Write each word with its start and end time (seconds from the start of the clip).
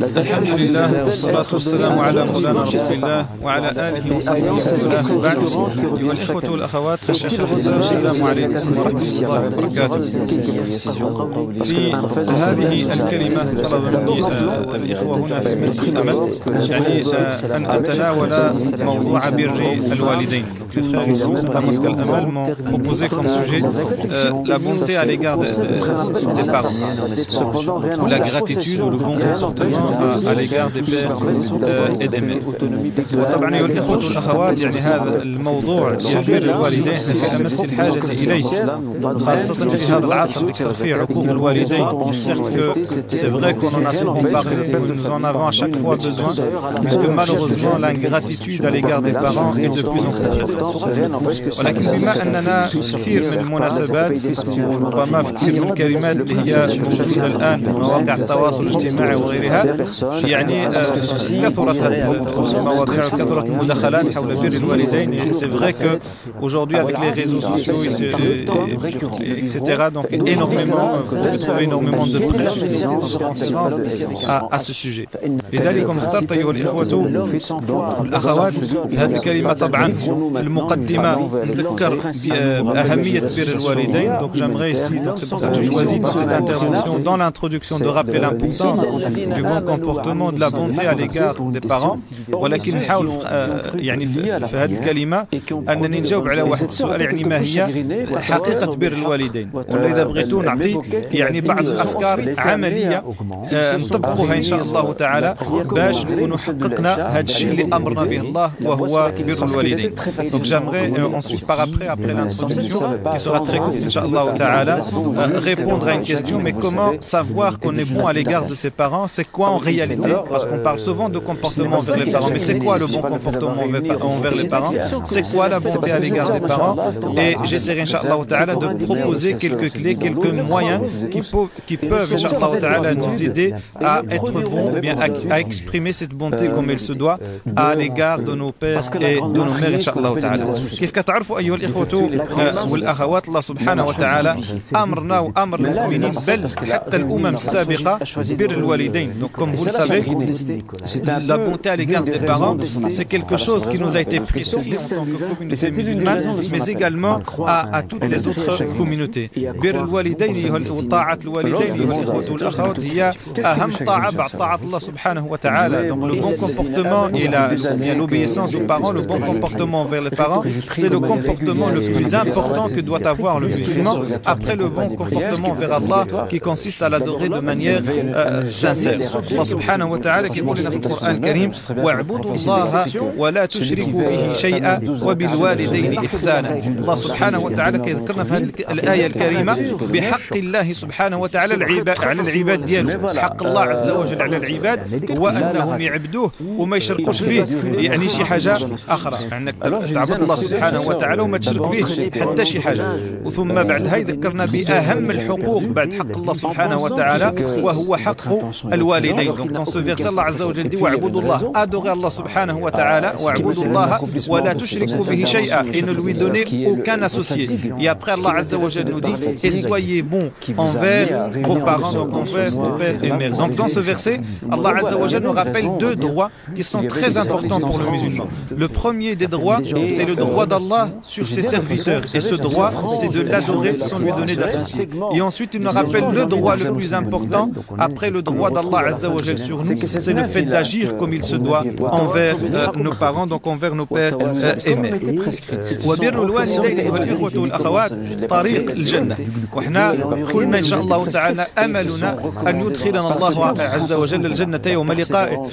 الحمد 0.00 0.48
لله 0.60 1.02
والصلاة 1.04 1.44
والسلام 1.52 1.98
على 1.98 2.24
مولانا 2.24 2.62
رسول 2.62 2.96
الله 2.96 3.26
وعلى 3.42 3.68
آله 3.70 4.16
وصحبه 4.16 4.52
وسلم 4.52 5.18
بعد 5.20 5.36
أيها 5.36 6.12
الإخوة 6.12 6.50
والأخوات 6.50 6.98
السلام 7.10 8.22
عليكم 8.24 8.78
ورحمة 8.78 9.02
الله 9.02 9.46
وبركاته 9.46 10.02
في 11.64 11.92
هذه 12.32 12.92
الكلمة 12.92 13.62
طلب 13.70 13.84
مني 13.96 14.18
الإخوة 14.76 15.16
هنا 15.16 15.40
في 15.40 15.54
مسجد 15.54 15.88
الأمل 15.88 16.32
يعني 16.70 17.02
أن 17.56 17.66
أتناول 17.66 18.30
موضوع 18.80 19.28
بر 19.28 19.76
الوالدين 19.92 20.44
proposé 22.72 23.08
comme 23.08 23.28
sujet 23.28 23.62
euh, 23.62 24.30
la 24.46 24.58
bonté 24.58 24.96
à 24.96 25.04
l'égard 25.04 25.36
des, 25.38 25.48
des 25.48 26.46
parents, 26.50 26.72
ou 28.02 28.06
la 28.06 28.18
gratitude 28.20 28.80
ou 28.80 28.90
le 28.90 28.96
bon 28.96 29.18
comportement 29.18 29.81
et 32.00 32.08
des 32.08 32.20
mères. 32.20 32.42
وطبعا 33.14 33.54
ايها 33.54 33.66
الاخوه 33.66 33.96
والاخوات 33.96 34.60
يعني 34.60 34.78
هذا 34.78 35.22
الموضوع 35.22 35.90
بر 36.28 36.36
الوالدين 36.36 36.94
في 36.94 37.36
امس 37.40 37.60
الحاجة 37.64 38.04
اليه 38.04 38.42
خاصه 39.26 39.54
في 39.54 39.92
هذا 39.92 40.06
العصر 40.06 40.46
بكثر 40.46 40.74
فيه 40.74 40.94
عقوق 40.94 41.24
الوالدين 41.24 41.86
c'est 43.08 43.30
vrai 43.36 43.54
qu'on 43.54 43.74
en 43.80 43.84
a 43.84 43.92
souvent 43.92 44.22
parlé 44.36 44.56
nous 44.88 45.06
en 45.06 45.24
avons 45.24 45.46
à 45.46 45.52
chaque 45.52 45.76
fois 45.76 45.96
besoin 45.96 46.32
puisque 46.82 47.08
malheureusement 47.20 47.76
l'ingratitude 47.78 48.64
à 48.64 48.70
l'égard 48.70 49.02
des 49.02 49.12
parents 49.12 49.54
est 49.56 49.68
de 49.78 49.82
plus 49.82 50.04
en 50.08 50.12
plus 50.12 50.42
présente 50.56 50.82
ولكن 51.58 51.80
بما 51.96 52.22
اننا 52.22 52.68
كثير 52.68 53.22
من 53.22 53.38
المناسبات 53.40 54.12
ربما 54.58 55.22
في 55.22 55.32
كثير 55.32 55.64
من 55.64 55.70
الكلمات 55.70 56.16
اللي 56.20 56.52
هي 56.52 56.78
موجوده 56.78 57.26
الان 57.26 57.60
في 57.62 57.70
مواقع 57.70 58.14
التواصل 58.14 58.62
الاجتماعي 58.66 59.16
وغيرها 59.16 59.71
يعني 60.23 60.67
كثرت 61.41 61.77
المواضيع 62.57 63.05
وكثرت 63.05 63.49
المداخلات 63.49 64.15
حول 64.15 64.35
بر 64.35 64.47
الوالدين 64.47 65.33
سي 65.33 65.47
فري 65.49 65.73
كو 65.73 65.89
aujourd'hui 66.41 66.77
avec 66.77 66.95
les 67.03 67.11
réseaux 67.21 67.41
sociaux 67.41 67.81
etc 69.43 69.57
donc 69.97 70.05
énormément 70.35 70.87
vous 71.03 71.37
trouvez 71.43 71.63
énormément 71.63 72.05
de 72.15 72.19
presse 72.19 72.85
à, 74.27 74.47
à 74.51 74.59
ce 74.59 74.73
sujet 74.73 75.05
لذلك 75.53 75.89
اخترت 75.89 76.31
ايها 76.31 76.51
الاخوه 76.51 76.93
والاخوات 77.99 78.53
هذه 78.97 79.15
الكلمه 79.15 79.53
طبعا 79.53 79.91
في 79.91 80.09
المقدمه 80.39 81.29
نذكر 81.55 81.97
باهميه 82.61 83.19
بر 83.19 83.47
الوالدين 83.55 84.11
donc 84.21 84.31
j'aimerais 84.35 84.71
ici 84.71 84.95
donc 85.05 85.15
c'est 85.17 85.29
pour 85.29 85.39
ça 85.39 85.47
que 85.49 85.55
j'ai 85.61 85.71
choisi 85.71 85.99
dans 85.99 86.13
cette 86.17 86.33
intervention 86.41 86.93
dans 87.09 87.17
l'introduction 87.21 87.75
de 87.79 87.87
rappeler 87.97 88.19
l'importance 88.19 88.81
du 89.35 89.41
bon 89.49 89.60
comportement 89.61 90.31
de 90.31 90.39
la 90.39 90.49
bonté 90.49 90.85
à 90.87 90.93
l'égard 90.93 91.35
des 91.51 91.59
parents 91.59 91.97
ولكن 92.33 92.77
نحاول 92.77 93.09
يعني 93.75 94.05
في 94.05 94.31
هذه 94.57 94.79
الكلمه 94.79 95.27
انني 95.69 95.99
نجاوب 96.01 96.27
على 96.27 96.41
واحد 96.41 96.63
السؤال 96.63 97.01
يعني 97.01 97.23
ما 97.23 97.39
هي 97.39 97.67
حقيقه 98.15 98.75
بر 98.75 98.91
الوالدين 98.91 99.49
ولا 99.53 99.87
اذا 99.91 100.03
بغيتوا 100.03 100.43
نعطي 100.43 100.81
يعني 101.11 101.41
بعض 101.41 101.67
الافكار 101.67 102.33
عمليه 102.37 103.03
نطبقوها 103.53 104.37
ان 104.37 104.43
شاء 104.43 104.61
الله 104.61 104.93
تعالى 104.93 105.35
باش 105.65 106.05
نكونوا 106.05 106.37
حققنا 106.37 106.93
هذا 106.93 107.19
الشيء 107.19 107.51
اللي 107.51 107.63
امرنا 107.63 108.03
به 108.03 108.19
الله 108.19 108.51
وهو 108.61 109.11
بر 109.27 109.45
الوالدين 109.45 109.91
Donc 110.31 110.43
j'aimerais 110.43 110.91
euh, 110.97 111.15
ensuite 111.19 111.45
par 111.45 111.59
après, 111.59 111.87
après 111.87 112.13
l'introduction, 112.13 112.97
qui 113.13 113.19
sera 113.19 113.39
très 113.41 113.57
courte, 113.57 113.75
Inch'Allah 113.85 114.25
ta'ala, 114.35 114.79
euh, 114.79 115.39
répondre 115.39 115.87
à 115.87 115.93
une 115.93 116.03
question, 116.03 116.39
mais 116.39 116.53
comment 116.53 116.91
savoir 116.99 117.59
qu'on 117.59 117.75
est 117.75 117.85
bon 117.85 118.05
à 118.05 118.13
l'égard 118.13 118.45
de 118.45 118.55
ses 118.55 118.69
parents 118.69 119.07
C'est 119.07 119.29
quoi 119.29 119.49
en 119.51 119.57
réalité 119.57 120.11
Parce 120.29 120.45
qu'on 120.45 120.59
parle 120.59 120.79
souvent 120.79 121.09
de 121.09 121.19
comportement 121.19 121.77
envers 121.77 121.97
les 121.97 122.11
parents, 122.11 122.29
mais 122.31 122.39
c'est 122.39 122.57
quoi 122.57 122.77
le 122.77 122.85
bon 122.87 123.01
comportement 123.01 123.63
envers 124.01 124.31
les 124.31 124.49
parents 124.49 124.73
C'est 125.05 125.31
quoi 125.31 125.49
la 125.49 125.59
bonté 125.59 125.91
à 125.91 125.99
l'égard 125.99 126.31
des 126.31 126.45
parents 126.47 126.75
Et 127.17 127.35
j'essaierai, 127.43 127.81
Inch'Allah 127.81 128.17
ta'ala, 128.27 128.55
de 128.55 128.85
proposer 128.85 129.33
quelques 129.35 129.71
clés, 129.71 129.95
quelques 129.95 130.33
moyens 130.53 131.07
qui, 131.11 131.21
peuvent, 131.21 131.49
qui 131.65 131.77
peuvent 131.77 132.13
Inch'Allah 132.13 132.57
ta'ala, 132.59 132.93
nous 132.93 133.23
aider 133.23 133.53
à 133.81 134.01
être 134.09 134.31
bons, 134.31 134.79
bien 134.79 134.97
à, 134.99 135.33
à 135.35 135.39
exprimer 135.39 135.93
cette 135.93 136.13
bonté 136.13 136.49
comme 136.49 136.69
elle 136.69 136.79
se 136.79 136.93
doit 136.93 137.17
à 137.55 137.75
l'égard 137.75 138.19
de 138.19 138.33
nos 138.33 138.51
pères 138.51 138.89
et 139.01 139.15
de 139.15 139.21
nos 139.21 139.45
mères, 139.45 139.75
Inch'Allah 139.79 140.07
تعالى 140.21 140.53
كيف 140.79 140.91
كتعرفوا 140.91 141.39
ايها 141.39 141.55
الاخوه 141.55 142.11
والاخوات 142.71 143.27
الله 143.27 143.41
سبحانه 143.41 143.85
وتعالى 143.85 144.37
امرنا 144.75 145.19
وامر 145.19 145.59
المؤمنين 145.59 146.11
بل 146.27 146.71
حتى 146.71 146.97
الامم 146.97 147.27
السابقه 147.27 147.99
بر 148.17 148.51
الوالدين 148.51 149.13
donc 149.21 149.39
comme 149.41 149.53
vous 149.53 149.65
le 149.65 149.71
savez 149.71 150.03
la 151.25 151.37
bonté 151.37 151.69
à 151.69 151.75
l'égard 151.75 152.03
des 152.03 152.19
parents 152.19 152.57
c'est 152.89 153.05
quelque 153.05 153.37
chose 153.37 153.67
qui 153.67 153.79
nous 153.79 153.95
a 153.95 154.01
été 154.01 154.19
prescrit 154.19 154.75
en 154.77 154.95
tant 154.95 155.05
que 155.05 155.35
communauté 155.35 155.71
musulmane 155.71 156.23
mais 156.51 156.63
également 156.67 157.19
à, 157.45 157.75
à 157.77 157.83
toutes 157.83 158.05
les 158.05 158.27
autres 158.27 158.63
communautés 158.77 159.29
بر 159.61 159.83
الوالدين 159.83 160.51
وطاعة 160.71 161.19
الوالدين 161.23 161.61
أيها 161.61 161.75
الإخوة 161.75 162.31
والأخوات 162.31 162.79
هي 162.79 163.13
أهم 163.45 163.71
طاعة 163.85 164.11
بعد 164.11 164.29
طاعة 164.29 164.59
الله 164.63 164.79
سبحانه 164.79 165.27
وتعالى 165.27 165.89
donc 165.89 166.07
le 166.11 166.15
bon 166.21 166.33
comportement 166.33 167.07
et 167.13 167.95
l'obéissance 167.95 168.53
aux 168.55 168.59
parents 168.73 168.91
le 168.91 169.01
bon 169.01 169.19
comportement 169.19 169.81
envers 169.81 170.01
les 170.01 170.09
parents, 170.09 170.43
c'est 170.75 170.89
le 170.89 170.99
comportement 170.99 171.69
le 171.69 171.81
plus 171.81 172.13
important 172.15 172.67
que 172.69 172.81
doit 172.81 173.05
avoir 173.07 173.39
le 173.39 173.47
musulman 173.47 173.95
après 174.25 174.55
le 174.55 174.67
bon 174.69 174.89
comportement 174.89 175.53
vers 175.53 175.73
Allah 175.73 176.05
qui 176.29 176.39
consiste 176.39 176.81
à 176.81 176.89
l'adorer 176.89 177.29
de 177.29 177.39
manière 177.39 177.81
euh, 177.87 178.49
sincère. 178.51 178.99
Wa 179.36 179.98
ta'ala 179.98 180.28
qui 180.28 180.40
dit 180.42 180.62
dans 180.62 180.70
le 180.70 180.78
Coran 180.78 181.18
Karim 181.26 181.50
وَاعْبُدُوا 181.84 182.34
اللَّهَ 182.34 182.84
وَلَا 183.16 183.44
تُشْرِكُوا 183.46 184.02
بِهِ 184.10 184.32
شَيْئًا 184.44 184.74
وَبِالْوَالِدَيْنِ 185.06 185.92
إِحْسَانًا. 186.06 186.50
الله 186.80 186.96
سبحانه 186.96 187.38
وتعالى 187.38 187.78
كيذكرنا 187.78 188.24
في 188.24 188.32
هذه 188.34 188.50
الآية 188.70 189.06
الكريمة 189.06 189.54
بحق 189.92 190.32
الله 190.36 190.72
سبحانه 190.72 191.18
وتعالى 191.18 191.54
العباد 191.54 191.98
على 192.08 192.20
العباد 192.22 192.64
ديالو 192.64 193.08
حق 193.24 193.40
الله 193.46 193.62
عز 193.62 193.88
وجل 193.88 194.22
على 194.22 194.36
العباد 194.36 194.78
هو 195.18 195.28
أنهم 195.28 195.80
يعبدوه 195.80 196.30
وما 196.60 196.76
يشركوش 196.76 197.22
به. 197.22 197.46
يعني 197.86 198.08
شي 198.08 198.24
حاجة 198.24 198.54
أخرى. 198.88 199.16
أنك 199.36 199.54
تعبد 199.94 200.20
الله 200.22 200.36
سبحانه 200.36 200.80
وتعالى 200.80 201.22
وما 201.22 201.38
تشرك 201.38 201.62
به. 201.72 202.10
حتى 202.20 202.44
شي 202.44 202.60
حاجة. 202.60 202.84
وثم 203.24 203.54
بعدها 203.70 203.96
يذكرنا 203.96 204.44
بأهم 204.46 205.10
الحقوق. 205.10 205.62
بعد 205.62 205.90
حق 205.98 206.16
الله 206.16 206.34
سبحانه 206.34 206.78
وتعالى. 206.84 207.28
وهو 207.66 207.96
حق 207.96 208.24
الوالدين 208.72 209.21
Donc 209.26 209.52
dans 209.52 209.66
ce 209.66 209.78
verset, 209.78 210.08
Allah 210.08 210.24
Azza 210.28 210.46
wa 210.46 210.52
dit 210.52 210.78
Adorez 211.54 211.90
Allah 211.90 212.10
subhanahu 212.10 212.60
wa 212.60 212.70
ta'ala, 212.70 213.14
et 215.72 215.82
ne 215.82 215.92
lui 215.92 216.12
donnez 216.14 216.66
aucun 216.66 217.02
associé. 217.02 217.48
Et 217.80 217.88
après, 217.88 218.12
Allah 218.12 218.38
Azza 218.38 218.56
wa 218.58 218.68
nous 218.86 219.00
dit 219.00 219.14
Et 219.42 219.50
soyez 219.52 220.02
bons 220.02 220.30
envers 220.56 221.30
vos 221.42 221.56
parents, 221.56 221.92
donc 221.92 222.14
envers 222.14 222.50
vos 222.50 222.70
pères 222.72 223.02
et 223.02 223.12
mères. 223.12 223.32
Donc 223.32 223.54
dans 223.56 223.68
ce 223.68 223.80
verset, 223.80 224.20
Allah 224.50 224.74
Azza 224.78 224.96
wa 224.96 225.20
nous 225.20 225.32
rappelle 225.32 225.66
deux 225.78 225.96
droits 225.96 226.30
qui 226.54 226.64
sont 226.64 226.82
très 226.84 227.16
importants 227.16 227.60
pour 227.60 227.78
le 227.78 227.90
musulman. 227.90 228.26
Le 228.56 228.68
premier 228.68 229.14
des 229.16 229.26
droits, 229.28 229.60
c'est 229.64 230.04
le 230.04 230.14
droit 230.16 230.46
d'Allah 230.46 230.90
sur 231.02 231.26
ses 231.26 231.42
serviteurs. 231.42 232.02
Et 232.14 232.20
ce 232.20 232.34
droit, 232.34 232.70
c'est 233.00 233.08
de 233.08 233.28
l'adorer 233.28 233.74
sans 233.74 233.98
lui 233.98 234.12
donner 234.12 234.36
d'associé. 234.36 234.88
Et 235.14 235.20
ensuite, 235.20 235.54
il 235.54 235.60
nous 235.60 235.70
rappelle 235.70 236.04
le 236.12 236.26
droit 236.26 236.56
le 236.56 236.72
plus 236.72 236.94
important 236.94 237.50
après 237.78 238.10
le 238.10 238.22
droit 238.22 238.50
d'Allah 238.50 238.82
sur 239.37 239.63
nous, 239.63 239.75
c'est 239.85 240.13
le 240.13 240.23
fait 240.25 240.43
d'agir 240.43 240.97
comme 240.97 241.13
il 241.13 241.23
se 241.23 241.35
doit 241.35 241.63
envers 241.91 242.35
euh, 242.43 242.67
nos 242.75 242.91
parents, 242.91 243.25
donc 243.25 243.45
envers 243.47 243.75
nos 243.75 243.85
pères 243.85 244.17
euh, 244.21 244.55
et 244.65 244.75
mères. 244.75 244.93
وبر 245.85 246.23
الوالدين 246.23 246.89
والإخوة 246.89 247.31
والأخوات 247.35 247.91
طريق 248.29 248.71
الجنة 248.71 249.15
وإحنا 249.53 249.95
كلنا 250.33 250.59
إن 250.59 250.65
شاء 250.65 250.81
الله 250.81 251.05
تعالى 251.05 251.45
أملنا 251.57 252.17
أن 252.47 252.61
يدخلنا 252.61 252.99
الله 253.15 253.61
عز 253.61 253.93
وجل 253.93 254.25
الجنة 254.25 254.61
يوم 254.65 254.91
لقائه 254.91 255.47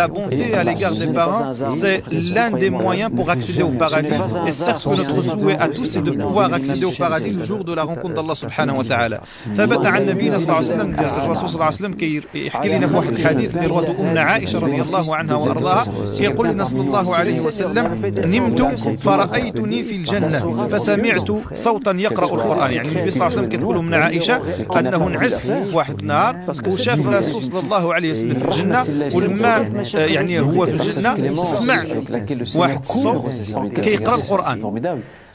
La 0.00 0.08
bonté 0.08 0.54
à 0.54 0.64
l'égard 0.64 0.92
des 0.92 1.08
parents, 1.08 1.52
c'est 1.70 2.02
l'un 2.34 2.50
des 2.50 2.70
moyens 2.70 3.10
pour 3.14 3.28
accéder 3.30 3.62
au 3.62 3.70
paradis. 3.70 4.12
Et 4.46 4.52
certes 4.52 4.84
que 4.84 4.90
notre 4.96 5.16
souhait 5.16 5.58
à 5.58 5.68
tous, 5.68 5.86
c'est 5.86 6.02
de 6.02 6.10
pouvoir 6.10 6.52
accéder 6.52 6.84
au 6.84 6.92
paradis 6.92 7.30
le 7.30 7.42
jour 7.42 7.64
de 7.64 7.72
la 7.74 7.84
rencontre 7.84 8.14
d'Allah 8.14 8.34
subhanahu 8.34 8.78
wa 8.78 8.84
ta'ala. 8.84 9.20
ثبت 9.56 9.86
عن 9.86 10.06
نبينا 10.06 10.38
صلى 10.38 10.44
الله 10.44 10.56
عليه 10.56 10.66
وسلم 10.66 10.90
الرسول 11.00 11.36
صلى 11.36 11.54
الله 11.54 11.64
عليه 11.64 11.74
وسلم 11.74 11.92
كي 11.92 12.22
يحكي 12.34 12.68
لنا 12.68 12.86
في 12.86 12.93
واحد 12.95 13.09
الحديث 13.09 13.55
اللي 13.55 13.67
رواة 13.67 13.99
أمنا 13.99 14.21
عائشة 14.21 14.59
رضي 14.59 14.81
الله 14.81 15.15
عنها 15.15 15.35
وأرضاها 15.35 15.85
يقول 16.19 16.47
لنا 16.47 16.63
صلى 16.63 16.81
الله 16.81 17.15
عليه 17.15 17.39
وسلم 17.41 18.13
نمت 18.17 18.61
فرأيتني 18.99 19.83
في 19.83 19.95
الجنة 19.95 20.67
فسمعت 20.67 21.31
صوتا 21.53 21.91
يقرأ 21.91 22.25
القرآن. 22.25 22.71
يعني 22.73 22.87
النبي 22.89 23.11
صلى 23.11 23.27
الله 23.27 23.37
عليه 23.37 23.47
وسلم 23.47 23.49
كتقول 23.49 23.77
أمنا 23.77 23.97
عائشة 23.97 24.41
أنه 24.79 25.07
انعس 25.07 25.47
في 25.51 25.75
واحد 25.75 25.99
النهار 25.99 26.35
وشاف 26.67 26.99
الرسول 26.99 27.43
صلى 27.43 27.59
الله 27.59 27.93
عليه 27.93 28.11
وسلم 28.11 28.33
في 28.39 28.45
الجنة 28.45 28.83
ولما 29.15 29.69
يعني 29.95 30.39
هو 30.39 30.65
في 30.65 30.73
الجنة 30.73 31.43
سمع 31.43 31.83
واحد 32.55 32.79
الصوت 32.81 33.79
كيقرأ 33.79 34.15
القرآن. 34.15 34.61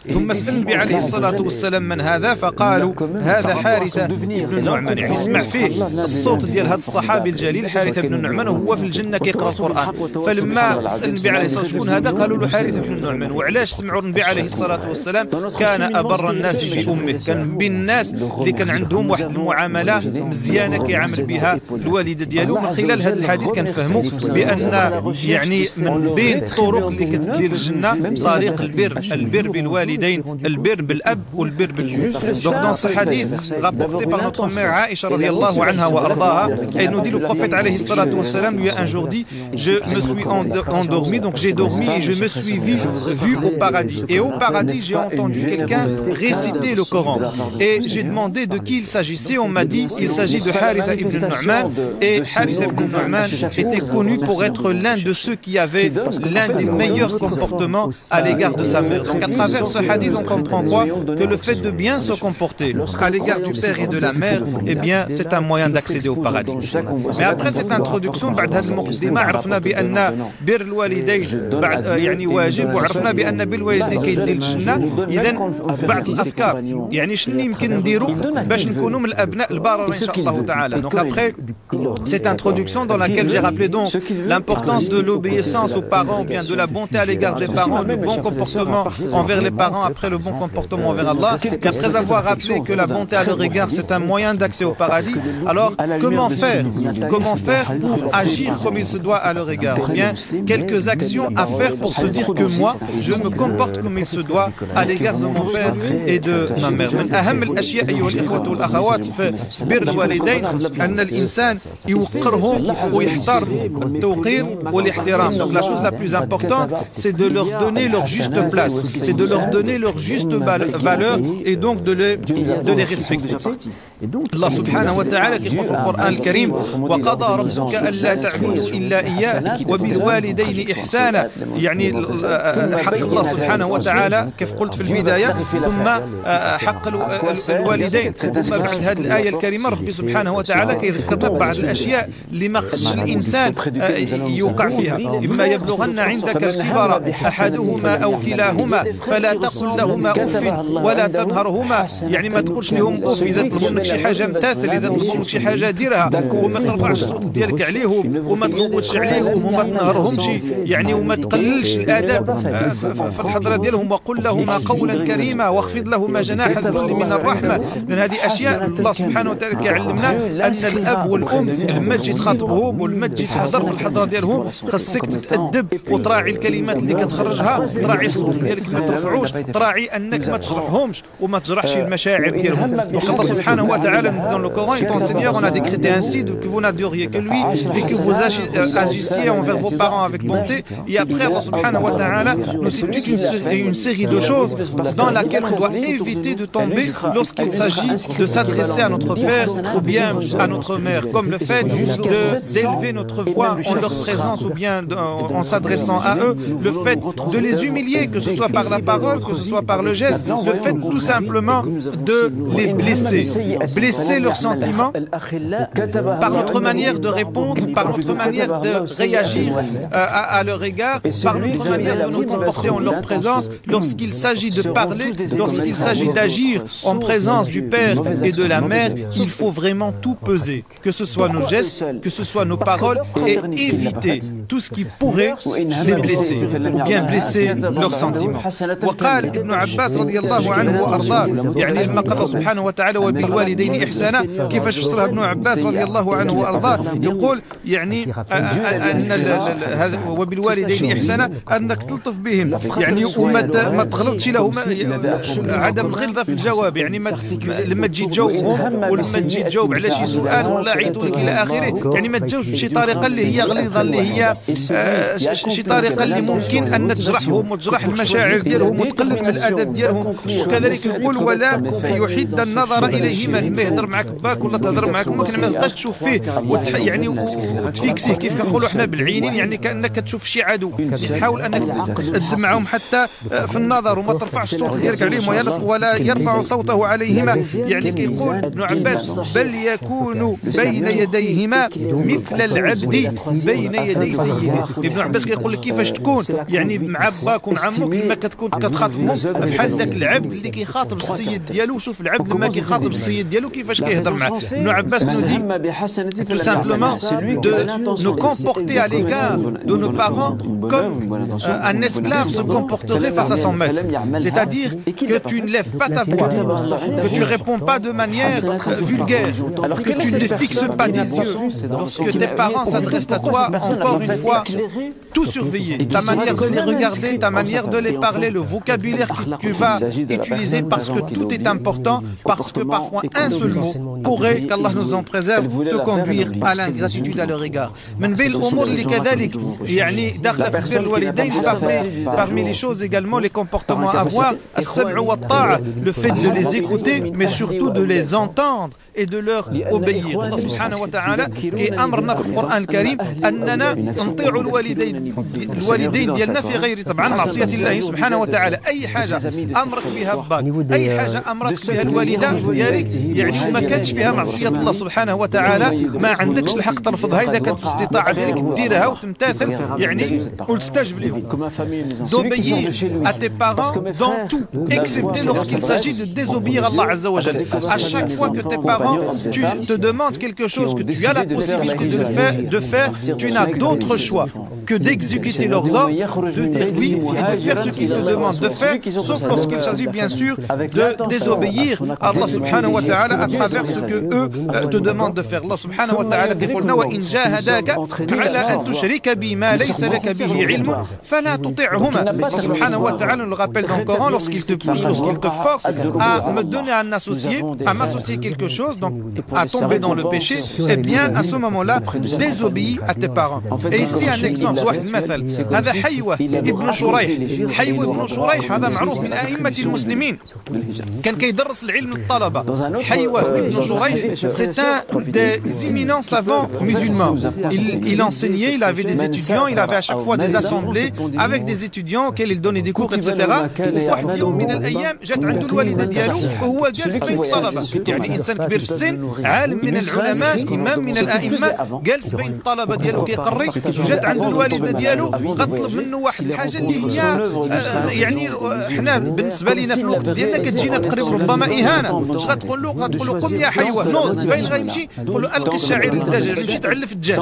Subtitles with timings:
[0.09, 5.41] ثم سأل النبي عليه الصلاة والسلام من هذا فقالوا هذا حارثة بن النعمان يعني سمع
[5.41, 9.93] فيه الصوت ديال هذا الصحابي الجليل حارثة بن النعمان وهو في الجنة كيقرأ القرآن
[10.27, 14.03] فلما سأل النبي عليه الصلاة والسلام شكون هذا قالوا له حارثة بن النعمان وعلاش سمعوا
[14.03, 19.11] النبي عليه الصلاة والسلام كان أبر الناس في أمه كان بين الناس اللي كان عندهم
[19.11, 24.91] واحد المعاملة مزيانة كيعامل بها الوالدة ديالو من خلال هذا الحديث كنفهموا بأن
[25.25, 29.49] يعني من بين الطرق اللي كتدي للجنة طريق البر البر
[29.90, 32.12] بالوالدين البر بالأب والبر بالجوج
[32.44, 33.32] دونك دون ce hadith
[33.62, 36.50] rapporté par notre mère Aïcha radiallahu anha wa ardaha
[36.80, 39.26] elle nous dit le prophète alayhi salatu wassalam lui a un jour dit
[39.66, 40.26] je me suis
[40.82, 42.76] endormi donc j'ai dormi et je me suis vu,
[43.24, 45.86] vu au paradis et au paradis j'ai entendu quelqu'un
[46.24, 47.18] réciter le Coran
[47.60, 51.18] et j'ai demandé de qui il s'agissait on m'a dit il s'agit de Haritha ibn
[51.32, 51.66] Nu'man
[52.08, 53.28] et Haritha ibn Nu'man
[53.64, 55.92] était connu pour être l'un de ceux qui avaient
[56.36, 60.24] l'un des meilleurs comportements à l'égard de sa mère donc à travers ce hadith on
[60.24, 60.86] comprend quoi
[61.20, 64.42] que le fait de bien se comporter à l'égard du père et de la mère
[64.68, 66.58] eh bien c'est un moyen d'accéder au paradis
[67.18, 73.12] mais après cette introduction بعد هذه المقدمة عرفنا بأن بر الوالدين بعد يعني واجب وعرفنا
[73.12, 74.76] بأن بر الوالدين كيدي للجنة
[75.10, 75.32] إذا
[75.88, 76.56] بعض الأفكار
[76.92, 78.12] يعني شنو يمكن نديروا
[78.42, 81.34] باش نكونوا من الأبناء البررة إن شاء الله تعالى donc après
[82.06, 83.90] cette introduction dans laquelle j'ai rappelé donc
[84.28, 87.96] l'importance de l'obéissance aux parents ou bien de la bonté à l'égard des parents le
[87.96, 88.84] bon comportement
[89.14, 93.16] envers les parents après le bon comportement envers Allah qu'après avoir rappelé que la bonté
[93.16, 95.16] à leur égard c'est un moyen d'accès au paradis
[95.48, 96.66] alors comment faire
[97.10, 100.14] comment faire pour agir comme il se doit à leur égard bien
[100.48, 104.20] quelques actions à faire pour se dire que moi je me comporte comme il se
[104.22, 105.74] doit à l'égard de mon père
[106.08, 109.32] et de ma mère من أهم الأشياء أيها الإخوة والأخوات في
[109.62, 110.46] بر الوالدين
[110.82, 111.58] أن الإنسان
[111.88, 113.48] يوقرهم ويحترم
[113.86, 118.76] التوقير والاحترام donc la chose la plus importante c'est de leur donner leur juste place
[118.86, 123.37] c'est de leur donner leur juste valeur et donc de les, de les respecter
[124.35, 126.53] الله سبحانه وتعالى يقول في القرآن الكريم
[126.83, 131.93] وقضى ربك ألا تعبدوا إلا إياه وبالوالدين إحسانا يعني
[132.87, 135.89] حق الله سبحانه وتعالى كيف قلت في البداية ثم
[136.67, 142.61] حق الوالدين ثم بعد هذه الآية الكريمة ربي سبحانه وتعالى كيذكرنا بعض الأشياء اللي ما
[142.61, 143.55] خصش الإنسان
[144.27, 151.87] يوقع فيها إما يبلغن عندك الكبر أحدهما أو كلاهما فلا تقل لهما أف ولا تنهرهما
[152.03, 155.41] يعني ما تقولش لهم أف إذا طلبوا منك شي حاجة امتثل إذا طلبوا منك شي
[155.41, 156.11] حاجة ديرها.
[156.33, 160.27] وما ترفعش الصوت ديالك عليهم وما تغوتش عليهم وما تنهرهمش
[160.65, 162.41] يعني وما تقللش الآداب.
[163.17, 167.61] في الحضره ديالهم وقل لهما قولا كريما واخفض لهما جناح الذل من الرحمة.
[167.89, 170.11] لأن هذه أشياء الله سبحانه وتعالى كيعلمنا
[170.47, 176.31] أن الأب والأم لما تجي تخاطبهم ولما تجي تحضر في الحضرة ديالهم خاصك تتادب وتراعي
[176.31, 182.30] الكلمات اللي كتخرجها تراعي الصوت ديالك ما ترفعوش تراعي انك ما تجرحهمش وما تجرحش المشاعر
[182.30, 186.48] ديالهم وقال الله سبحانه وتعالى dans le Coran il t'enseigne on a décrété ainsi que
[186.48, 187.40] vous n'adoriez que lui
[187.78, 190.64] et que vous agissiez envers vos parents avec bonté.
[190.88, 193.20] Et après, Allah subhanahu wa ta'ala nous cite une,
[193.68, 194.56] une série de choses
[194.96, 199.82] dans laquelle on doit éviter de tomber lorsqu'il s'agit de s'adresser à notre père ou
[199.82, 201.64] bien à notre mère, comme le fait
[202.54, 207.00] d'élever notre voix en leur présence ou bien de, en s'adressant à eux, le fait
[207.34, 210.29] de les humilier, que ce soit par la parole, que ce soit par le geste,
[210.29, 213.25] le fait tout simplement de les blesser,
[213.75, 214.93] blesser leurs sentiments
[216.21, 219.55] par notre manière de répondre, par notre manière de réagir
[219.93, 224.51] à, à, leur égard, par notre manière de nous comporter en leur présence, lorsqu'il s'agit
[224.51, 229.51] de parler, lorsqu'il s'agit d'agir en présence du père et de la mère, il faut
[229.51, 233.39] vraiment tout peser, que ce soit nos gestes, que ce soit nos paroles, et
[233.69, 235.35] éviter tout ce qui pourrait
[235.87, 236.39] les blesser,
[236.73, 238.41] ou bien blesser leurs sentiments.
[239.11, 241.53] وقال ابن عباس رضي الله عنه وأرضاه.
[241.57, 244.47] يعني لما قال سبحانه وتعالى وبالوالدين إحسانا.
[244.49, 249.01] كيفاش فسرها ابن عباس رضي الله عنه وأرضاه؟ يقول يعني أن
[249.73, 252.59] هذا وبالوالدين إحسانا أنك تلطف بهم.
[252.79, 254.53] يعني وما ما تغلطش لهم
[255.49, 256.77] عدم الغلظه في الجواب.
[256.77, 257.11] يعني ما
[257.65, 261.95] لما تجي تجاوبهم ولما تجي تجاوب على شي سؤال ولا عيطوا إلى آخره.
[261.95, 264.35] يعني ما تجاوبش بشي طريقه اللي هي غليظة اللي هي
[265.49, 270.15] شي طريقه اللي ممكن أن تجرحهم وتجرح المشاعر ديالهم وتقلل من الأدب ديالهم.
[270.41, 275.09] وكذلك يقول ولا يحد النظر اليهما لما يهضر معك باك ولا تهضر معك.
[275.09, 276.23] ممكن ما تبقاش تشوف فيه.
[276.79, 280.73] يعني وتفيكسيه كيف كنقولوا إحنا بالعينين يعني كأنك تشوف شي عدو.
[281.21, 281.65] حاول أنك
[281.97, 287.45] تقدم معهم حتى في النظر وما ترفعش الصوت ديالك عليهم ولا يرفع صوته عليهما.
[287.55, 292.85] يعني كيقول ابن عباس بل يكون بين يديهما مثل العبد
[293.45, 298.15] بين يدي سيده ابن عباس كيقول لك كيفاش تكون يعني مع باك ومع أمك لما
[298.15, 303.30] كتكون كتخاطب يخاطبهم بحال ذاك العبد اللي كيخاطب السيد ديالو شوف العبد لما كيخاطب السيد
[303.30, 306.94] ديالو كيفاش كيهضر معاه ابن عباس nous dit tout simplement
[307.48, 307.54] de
[308.04, 310.38] nous comporter à l'égard de nos parents
[310.74, 310.96] comme
[311.72, 313.82] un esclave se comporterait face à son maître
[314.20, 318.42] c'est-à-dire que tu ne lèves pas ta voix que tu réponds pas de manière
[318.92, 319.34] vulgaire
[319.88, 321.34] que tu ne fixes pas des yeux
[321.70, 323.42] lorsque tes parents s'adressent à toi
[323.74, 324.44] encore une fois
[325.14, 329.38] tout surveiller ta manière de les regarder ta manière de les parler le vocabulaire que
[329.40, 329.80] tu vas
[330.10, 334.94] utiliser parce que tout est important, parce que parfois un seul mot pourrait, qu'Allah nous
[334.94, 337.74] en préserve, te conduire à l'ingratitude à leur égard.
[342.16, 344.34] Parmi les choses également, les comportements à voir,
[345.84, 350.22] le fait de les écouter, mais surtout de les entendre et de leur obéir.
[350.22, 355.14] Allah subhanahu wa ta'ala qui أمرنا في القرآن الكريم أننا نطيع الوالدين
[355.58, 359.18] الوالدين ديالنا في غير طبعا معصية الله سبحانه وتعالى أي حاجة
[359.64, 364.72] أمرك بها باك أي حاجة أمرك بها الوالدة ديالك يعني ما كانش فيها معصية الله
[364.72, 371.00] سبحانه وتعالى ما عندكش الحق ترفضها إذا كانت في الاستطاعة ديالك ديرها وتمتثل يعني وتستجب
[371.00, 371.24] لهم
[372.12, 372.70] d'obéir
[373.06, 377.38] à tes parents dans tout excepté lorsqu'il s'agit de désobéir à Allah Azza wa Jal
[377.70, 379.00] à chaque fois que tes parents
[379.32, 382.92] tu te demandes quelque chose que tu as la possibilité de, le faire, de faire,
[383.18, 384.28] tu n'as d'autre choix
[384.66, 388.50] que d'exécuter leurs ordres, de dire oui et de faire ce qu'ils te demandent de
[388.50, 388.59] faire,
[389.10, 393.82] sauf lorsqu'il s'agit bien sûr de désobéir à Allah subhanahu wa ta'ala à travers ce
[393.82, 394.30] que eux
[394.70, 395.42] te demandent de faire.
[395.46, 397.70] Allah subhanahu wa ta'ala dit وإن جاهداك
[398.12, 402.00] على أن تشرك بي ما ليس لك به علم فلا تطعهما.
[402.10, 405.30] Allah subhanahu wa ta'ala nous le rappelle dans le Coran lorsqu'il te pousse, lorsqu'il te
[405.30, 408.94] force à me donner un associé, à m'associer quelque chose, donc
[409.34, 410.38] à tomber dans le péché,
[410.70, 411.82] eh bien à ce moment-là,
[412.20, 413.42] désobéis à tes parents.
[413.72, 417.10] Et ici un exemple, واحد المثل هذا حيوة ابن شريح
[417.52, 420.19] حيوة ابن شريح هذا معروف من أئمة المسلمين.
[421.03, 422.41] كان كيدرس العلم للطلبة
[422.83, 427.15] حيوة ابن شريح c'est un des éminents savants musulmans.
[427.51, 430.89] Il, il enseignait, il avait des étudiants il avait à chaque fois des assemblées
[431.27, 433.09] avec des étudiants auxquels il donnait des cours etc
[433.61, 438.37] وفي واحد اليوم من الأيام جات عنده الوالدة ديالو وهو جالس بين الطلبة يعني إنسان
[438.37, 443.51] كبير في السن عالم من العلماء إمام من الأئمة جالس بين الطلبة ديالو كيقري
[443.89, 445.07] جات عنده الوالدة ديالو
[445.41, 451.09] غطلب منه واحد الحاجة اللي هي يعني حنا بالنسبة لنا في الوقت ديالنا كتجينا تقريبا
[451.09, 455.37] ربما إهانة اش غتقول له غتقول له قم يا حيوان نوض فين غيمشي تقول له
[455.37, 457.19] ألقي الشعير للدجاج يمشي تعلف الدجاج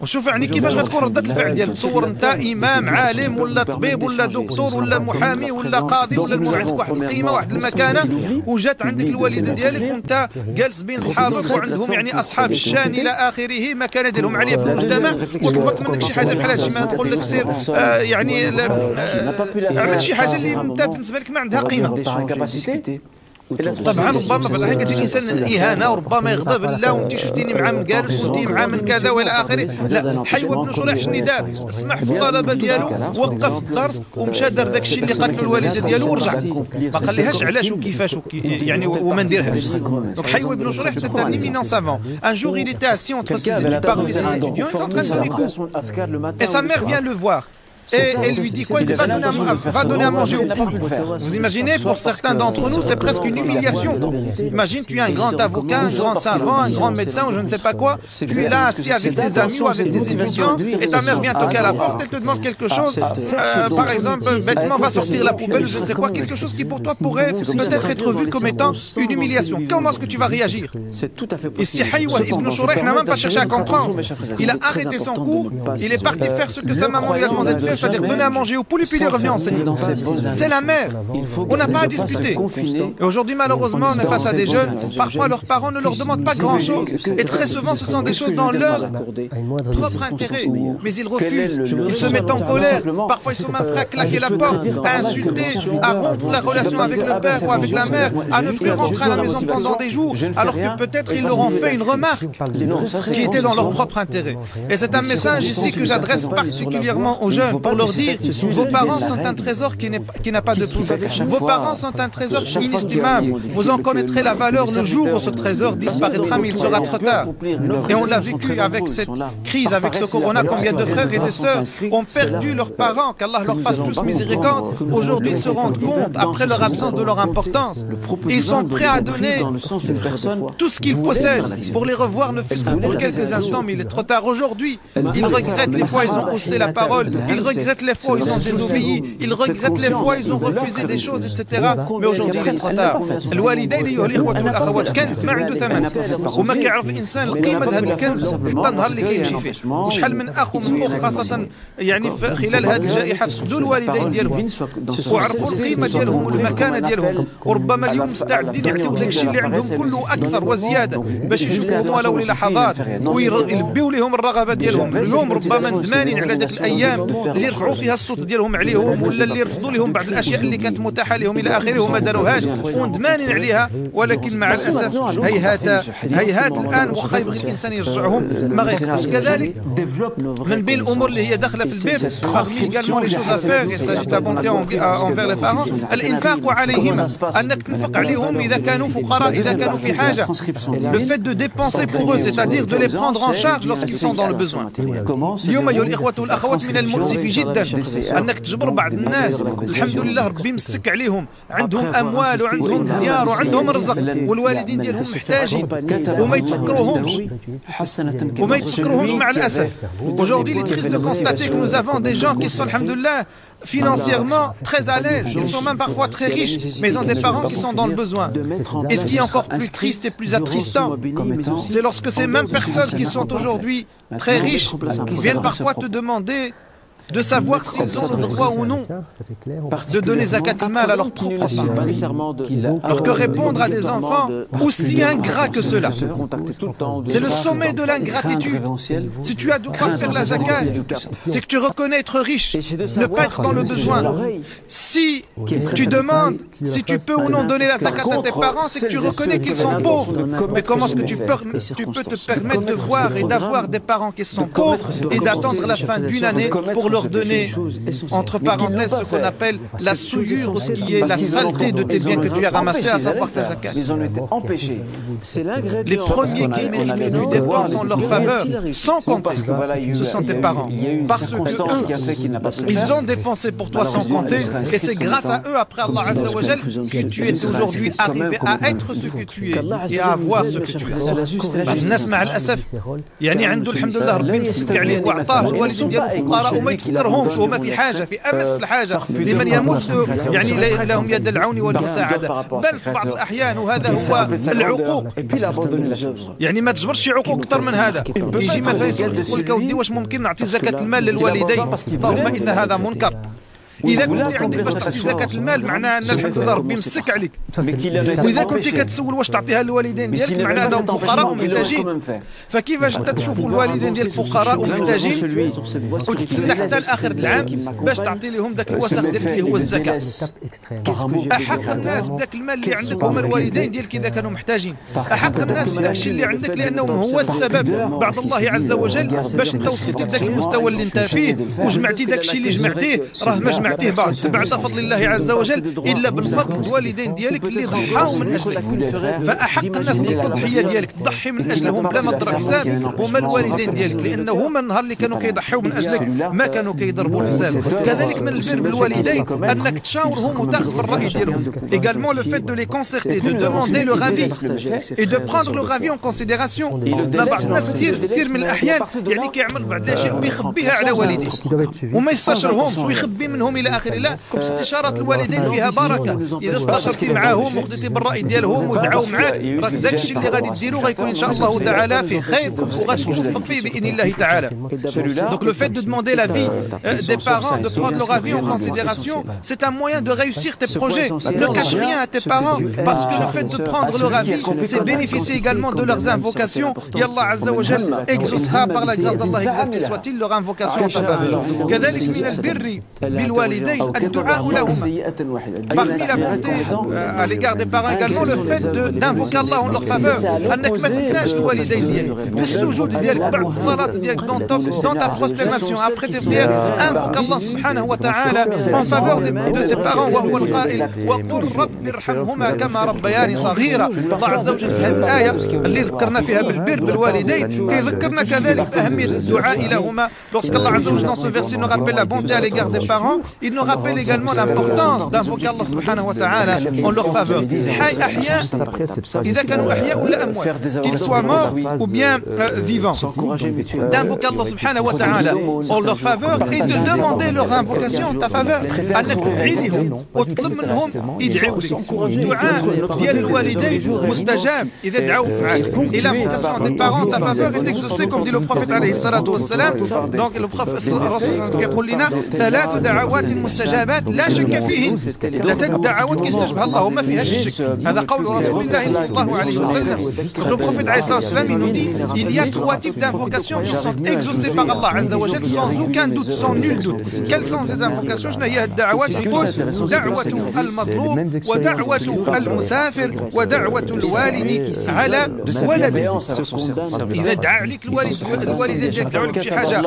[0.00, 4.76] وشوف يعني كيفاش غتكون ردة الفعل ديالك تصور أنت إمام عالم ولا طبيب ولا دكتور
[4.76, 8.04] ولا محامي ولا قاضي ولا عندك واحد القيمة واحد المكانة
[8.46, 14.08] وجات عندك الوالدة ديالك وانت جالس بين صحابك وعندهم يعني اصحاب الشان إلى اخره مكانه
[14.08, 17.96] ديالهم عاليه في المجتمع وطلبت منك شي حاجة بحال هادشي ما تقول لك سير آه
[17.98, 18.50] يعني
[19.80, 22.04] عمل شي حاجة اللي انت بالنسبة لك ما عندها قيمه
[23.84, 28.24] طبعا ربما بعد هيك تجي انسان اهانه وربما يغضب لا وانت شفتيني مع من جالس
[28.24, 32.54] وانت مع من كذا والى اخره لا حيوه بن شريح شنو دار سمح في الطلبه
[32.54, 32.86] ديالو
[33.16, 36.34] وقف الدرس ومشى دار داك الشيء اللي قالت له الوالده ديالو ورجع
[36.92, 41.64] ما قاليهاش علاش وكيفاش وكي يعني وما نديرهاش دونك حيوه بن شريح سيت ان éminent
[41.64, 42.00] savant.
[42.30, 45.02] Un jour il était assis entre ses étudiants parmi ses étudiants il est en train
[45.02, 45.68] de donner cours
[46.40, 47.42] et sa mère vient le voir
[47.92, 50.78] et elle lui dit quoi Il va donner, à, va donner à manger au poules.
[51.18, 53.92] Vous imaginez, pour certains d'entre nous, c'est presque une humiliation.
[54.40, 57.48] Imagine, tu es un grand avocat, un grand savant, un grand médecin ou je ne
[57.48, 57.98] sais pas quoi.
[58.18, 61.34] Tu es là assis avec des amis ou avec des étudiants et ta mère vient
[61.34, 62.98] toquer à la porte, elle te demande quelque chose.
[62.98, 66.54] Euh, par exemple, bêtement, va sortir la poubelle ou je ne sais quoi, quelque chose
[66.54, 69.62] qui pour toi pourrait peut-être être vu comme étant une humiliation.
[69.68, 70.72] Comment est-ce que tu vas réagir?
[71.58, 73.96] Et si Haywa ibn Shurayh n'a même pas cherché à comprendre,
[74.38, 77.28] il a arrêté son cours, il est parti faire ce que sa maman lui a
[77.28, 79.64] demandé de faire c'est-à-dire donner à manger aux poules et puis les revenir enseigner.
[80.32, 80.90] C'est la mère.
[81.48, 82.36] On n'a pas à discuter.
[83.00, 84.76] Et aujourd'hui, malheureusement, on est face à des jeunes.
[84.96, 86.88] Parfois, leurs parents ne leur demandent pas grand-chose.
[87.18, 90.46] Et très souvent, ce sont des choses dans leur propre intérêt.
[90.82, 91.74] Mais ils refusent.
[91.88, 92.82] Ils se mettent en colère.
[93.08, 95.44] Parfois, ils sont même prêts à claquer la porte, à insulter,
[95.82, 99.04] à rompre la relation avec le père ou avec la mère, à ne plus rentrer
[99.04, 102.26] à la maison pendant des jours, alors que peut-être ils leur ont fait une remarque
[103.12, 104.36] qui était dans leur propre intérêt.
[104.70, 108.18] Et c'est un message ici que j'adresse particulièrement aux jeunes pour leur dire
[108.50, 109.90] vos parents sont un trésor qui
[110.32, 111.24] n'a pas de prix.
[111.26, 113.32] Vos parents sont un trésor inestimable.
[113.50, 116.98] Vous en connaîtrez la valeur le jour où ce trésor disparaîtra, mais il sera trop
[116.98, 117.28] tard.
[117.88, 119.10] Et on l'a vécu avec cette
[119.44, 120.42] crise, avec ce corona.
[120.42, 124.74] Combien de frères et de sœurs ont perdu leurs parents, qu'Allah leur fasse plus miséricorde.
[124.92, 127.86] Aujourd'hui, ils se rendent compte, après leur absence, de leur importance.
[128.28, 129.44] Ils sont prêts à donner
[130.58, 133.80] tout ce qu'ils possèdent pour les revoir, ne fût que pour quelques instants, mais il
[133.80, 134.24] est trop tard.
[134.24, 134.78] Aujourd'hui,
[135.14, 137.10] ils regrettent les fois ils ont haussé la parole.
[137.28, 140.98] Ils regrettent les fois ils ont désobéi, ils regrettent les fois ils ont refusé des
[141.06, 141.62] choses, etc.
[142.00, 143.00] Mais aujourd'hui, il est trop tard.
[143.32, 145.88] الوالدين أيها الإخوة والأخوات كنز ما عنده ثمن
[146.38, 150.82] وما كيعرف الإنسان قيمة هذا الكنز حتى النهار اللي كيمشي فيه وشحال من أخ ومن
[150.82, 151.46] أخت خاصة
[151.78, 154.48] يعني خلال هذه الجائحة فقدوا الوالدين ديالهم
[155.12, 160.44] وعرفوا القيمة ديالهم والمكانة ديالهم وربما اليوم مستعدين يعطيو داك الشيء اللي عندهم كله أكثر
[160.44, 167.06] وزيادة باش يشوفوهم ولو للحظات ويلبيو لهم الرغبة ديالهم اليوم ربما ندمانين على ذاك الأيام
[167.46, 171.16] اللي رفعوا فيها الصوت ديالهم عليهم ولا اللي رفضوا لهم بعض الأشياء اللي كانت متاحة
[171.16, 172.44] لهم إلى آخره وما داروهاش.
[172.64, 175.68] وندمانين عليها ولكن مع الأسف هيهات
[176.12, 178.28] هيهات الآن واخا يبغي الإنسان يرجعهم.
[178.42, 179.54] ما غيقدرش كذلك
[180.46, 183.78] من بين الأمور اللي هي داخلة في البيت parmi également les choses à faire il
[183.86, 185.68] s'agit d'abonder envers les parents.
[185.92, 187.00] الإنفاق عليهم
[187.40, 190.26] أنك تنفق عليهم إذا كانوا فقراء إذا كانوا في حاجة.
[190.92, 194.28] Le fait de dépenser pour eux c'est-à-dire de les prendre en charge lorsqu'ils sont dans
[194.28, 194.70] le besoin.
[195.44, 197.63] اليوم أيها الإخوة والأخوات من المؤسف جدا
[198.17, 204.29] أنك تجبر بعض الناس الحمد لله ربي مسك عليهم عندهم أموال وعندهم ديار وعندهم رزق
[204.29, 205.67] والوالدين ديالهم محتاجين
[206.19, 207.21] وما يتفكروهمش
[208.39, 209.83] وما يتفكروهمش مع الأسف
[210.17, 213.23] Aujourd'hui, il est triste de constater que nous avons des gens qui sont, alhamdoulilah,
[213.63, 215.27] financièrement très à l'aise.
[215.35, 217.95] Ils sont même parfois très riches, mais ils ont des parents qui sont dans le
[217.95, 218.31] besoin.
[218.89, 220.97] Et ce qui est encore plus triste et plus attristant,
[221.57, 223.87] c'est lorsque ces mêmes personnes qui sont aujourd'hui
[224.17, 224.69] très riches
[225.11, 226.53] viennent parfois te demander
[227.12, 228.82] de savoir s'ils ont le droit ou non
[229.92, 232.80] de donner zakat mal à leurs propres parents.
[232.82, 234.28] Alors que répondre à des enfants
[234.60, 238.62] aussi ingrats que cela, c'est le sommet de l'ingratitude.
[239.22, 240.62] Si tu as de quoi faire la zakat,
[241.26, 242.56] c'est que tu reconnais être riche,
[242.96, 244.02] ne pas être dans le besoin.
[244.68, 245.24] Si
[245.74, 248.86] tu demandes si tu peux ou non donner la zakat à tes parents, c'est que
[248.86, 250.12] tu reconnais qu'ils sont pauvres.
[250.52, 251.24] Mais comment est-ce que tu peux,
[251.76, 255.66] tu peux te permettre de voir et d'avoir des parents qui sont pauvres et d'attendre
[255.66, 257.49] la fin d'une année pour leur donner,
[258.11, 262.17] entre parenthèses, ce qu'on appelle la souillure, ce qui est la saleté de tes biens
[262.17, 263.71] que tu as ramassés, à savoir tes zakat.
[263.75, 264.81] Ils ont été empêchés.
[265.85, 269.35] Les premiers qui méritent du dépense en leur faveur, sans compter,
[269.93, 270.69] ce sont tes parents.
[271.07, 271.27] Parce
[272.61, 274.41] que ils ont dépensé pour toi sans compter,
[274.73, 278.93] et c'est grâce à eux, après Allah Azzawajal, que tu es aujourd'hui arrivé à être
[278.93, 279.61] ce que tu es
[279.93, 281.81] et à avoir ce que tu as.
[281.81, 282.75] الناس مع الاسف
[283.21, 287.76] يعني عنده الحمد لله ربي مسك عليه واعطاه الوالدين ديالو فقراء وما يتفكرهمش وما في
[287.76, 289.90] حاجة في أمس الحاجة لمن يمس
[290.30, 295.06] يعني لهم يد العون والمساعده بل في بعض الأحيان وهذا هو العقوق.
[296.40, 298.04] يعني ما تجبرش شي عقوق أكثر من هذا.
[298.34, 301.60] يجي مثلا يقول لك واش ممكن نعطي زكاة المال للوالدين؟
[301.92, 303.14] اللهم إن هذا منكر.
[303.84, 307.32] إذا كنت عندك باش تعطي زكاه المال معناها أن الحمد لله ربي مسك عليك.
[308.24, 312.00] وإذا كنت كتسول واش تعطيها للوالدين ديالك معناها انهم فقراء ومحتاجين.
[312.48, 315.52] فكيفاش انت تشوفوا الوالدين ديالك فقراء ومحتاجين؟
[315.92, 317.46] وتتسنى حتى لاخر العام
[317.82, 320.00] باش تعطي لهم ذاك الوسخ ديالك اللي هو الزكاه
[321.32, 325.90] أحق الناس بداك المال اللي عندك هما الوالدين ديالك إذا كانوا محتاجين؟ أحق الناس بداك
[325.90, 330.72] الشيء اللي عندك لانهم هو السبب بعد الله عز وجل باش انت وصلتي لذاك المستوى
[330.72, 335.08] اللي انت فيه وجمعتي ذاك الشيء اللي جمعتيه راه ما جمعتيه بعد بعد فضل الله
[335.08, 338.58] عز وجل إلا بالفضل الوالدين ديالك اللي ضحاو من اجلك
[339.26, 344.32] فأحق الناس بالتضحية ديالك تضحي من أجلهم بلا ما تضرب حساب هما الوالدين ديالك؟ لأنه
[344.32, 346.02] هما النهار اللي كانوا كيضحيو من أجلك
[346.32, 347.62] ما كانوا كيضربوا الحساب.
[347.86, 351.42] كذلك من البر بالوالدين أنك تشاورهم وتاخذ في الرأي ديالهم.
[351.72, 354.28] également le fait de les concerter de demander leur avis
[354.98, 356.68] et de prendre leur avis en considération
[357.06, 361.28] بعض الناس كثير كثير من الاحيان يعني كيعمل بعض الاشياء ويخبيها على والديه
[361.92, 367.89] وما يستشرهمش ويخبي منهم الى اخره لا استشاره الوالدين فيها بركه اذا استشرتي معاهم وخذيتي
[367.89, 372.03] بالراي ديالهم ودعاو معاك راك داك الشيء اللي غادي ديرو غيكون ان شاء الله تعالى
[372.03, 374.49] في خير وغادي توفق فيه باذن الله تعالى
[375.31, 376.49] donc le fait de demander l'avis
[377.11, 381.09] des parents de prendre leur avis en considération c'est un moyen de réussir tes projets
[381.41, 384.83] ne cache rien à tes parents parce que le fait de prendre leur avis c'est
[384.93, 387.83] bénéficier également de leurs invocations et Allah Azza wa Jal
[388.15, 392.79] exaucera par la grâce d'Allah exalté soit-il leur invocation en ta faveur كذلك من البر
[393.01, 394.87] بالوالدين الدعاء لهما
[395.75, 396.49] parmi la bonté
[397.23, 398.63] à l'égard des parents également le fait
[398.99, 400.17] d'invoquer Allah en leur faveur
[400.53, 405.09] انك ما تنساش الوالدين ديالك في السجود ديالك بعد الصلاه ديالك dans ta, dans ta
[405.09, 406.51] prosternation après tes prières
[406.89, 412.51] invoque Allah سبحانه وتعالى en faveur de, de ses parents وهو القائل وقل رب ارحمهما
[412.51, 415.31] كما ربياني صغيرا الله عز وجل في هذه الايه
[415.65, 421.15] اللي ذكرنا فيها بالبر بالوالدين كيذكرنا كذلك باهميه الدعاء لهما lorsque Allah عز وجل dans
[421.15, 425.10] ce verset nous rappelle la bonté à l'égard des parents il nous rappelle également l'importance
[425.10, 427.42] d'invoquer Allah en leur faveur.
[430.82, 432.94] Qu'ils soient morts ou bien euh, vivants.
[433.92, 435.34] D'invoquer Allah
[435.68, 438.62] en leur faveur et de demander leur invocation en ta faveur.
[453.26, 458.64] دعوات مستجابات لا شك فيهن ثلاث دعوات كيستجبها الله وما فيهاش الشك هذا قول رسول
[458.64, 459.98] الله صلى الله عليه وسلم.
[460.50, 463.74] Le prophète عليه الصلاة والسلام il nous dit il y a trois types d'invocations qui
[463.74, 467.02] sont exaucées par Allah عز وجل sans aucun doute sans nul doute.
[467.28, 468.30] Quelles sont ces invocations?
[468.30, 469.46] شنو هي الدعوات يقول
[469.90, 470.26] دعوة
[470.60, 472.00] المظلوم ودعوة
[472.36, 475.28] المسافر ودعوة الوالد على
[475.62, 476.20] ولده
[477.14, 479.82] إذا دعا عليك الوالد الوالدين ديالك دعوا لك شي حاجة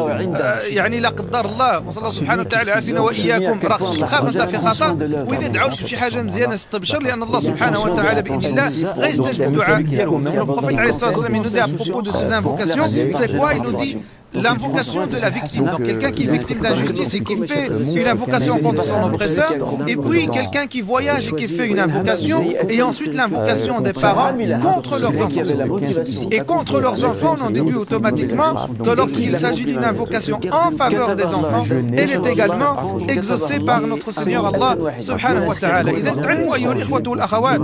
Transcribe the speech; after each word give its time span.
يعني 0.67 0.99
لا 0.99 1.09
قدر 1.09 1.45
الله 1.45 1.87
وصلى 1.87 1.97
الله 1.97 2.11
سبحانه 2.11 2.41
وتعالى 2.41 2.71
عافينا 2.71 2.99
واياكم 3.37 3.57
تخاف 3.59 4.23
انت 4.27 4.41
في 4.41 4.57
خطر 4.57 4.93
وإذا 5.27 5.47
دعوا 5.47 5.69
شي 5.69 5.97
حاجة 5.97 6.21
مزيانه 6.21 6.53
استبشر 6.53 6.99
لأن 7.01 7.23
الله 7.23 7.39
سبحانه 7.39 7.79
وتعالى 7.79 8.21
بإذن 8.21 8.45
الله. 8.59 8.91
غيستجب 8.93 9.43
الدعاء 9.47 9.81
ديالهم 9.81 10.27
البروفيت 10.27 10.79
عليه 10.79 10.89
الصلاه 10.89 11.09
والسلام 11.17 11.43
nous 11.43 11.49
dit 11.49 11.59
à 11.59 11.67
propos 11.67 12.01
de 12.01 12.11
ces 12.11 12.31
invocations 12.39 12.85
c'est 13.19 13.37
quoi 13.37 13.53
il 13.53 13.61
nous 13.61 13.73
dit 13.73 13.97
l'invocation 14.34 15.06
de 15.06 15.16
la 15.16 15.30
victime. 15.30 15.64
Donc 15.66 15.84
quelqu'un 15.86 16.10
qui 16.10 16.24
est 16.24 16.32
victime 16.38 16.58
d'injustice 16.58 17.14
et 17.14 17.20
qui 17.20 17.36
fait 17.46 17.70
une 18.00 18.08
invocation 18.08 18.58
contre 18.58 18.84
son 18.84 19.02
oppresseur, 19.04 19.52
et 19.86 19.96
puis 19.96 20.28
quelqu'un 20.28 20.66
qui 20.66 20.80
voyage 20.80 21.28
et 21.28 21.32
qui 21.32 21.46
fait 21.46 21.68
une 21.68 21.78
invocation, 21.78 22.44
et 22.68 22.82
ensuite 22.82 23.14
l'invocation 23.14 23.80
des 23.80 23.92
parents 23.92 24.32
contre 24.62 24.98
leurs 25.00 25.16
enfants. 25.24 25.42
Et 26.30 26.40
contre 26.40 26.80
leurs 26.80 27.04
enfants, 27.04 27.36
on 27.40 27.44
en 27.46 27.50
déduit 27.50 27.76
automatiquement 27.76 28.54
que 28.84 28.90
lorsqu'il 28.90 29.36
s'agit 29.36 29.64
d'une 29.64 29.84
invocation 29.84 30.40
en 30.50 30.70
faveur 30.76 31.14
des 31.14 31.26
enfants, 31.26 31.64
elle 31.96 32.10
est 32.10 32.26
également 32.26 32.98
exaucée 33.08 33.60
par 33.60 33.82
notre 33.82 34.10
Seigneur 34.12 34.46
Allah 34.46 34.76
subhanahu 34.98 35.48
wa 35.48 35.54
ta'ala. 35.54 35.90
إذا 35.94 36.26
علموا 36.26 36.56
أيها 36.56 36.72
الإخوة 36.72 37.02
والأخوات 37.06 37.60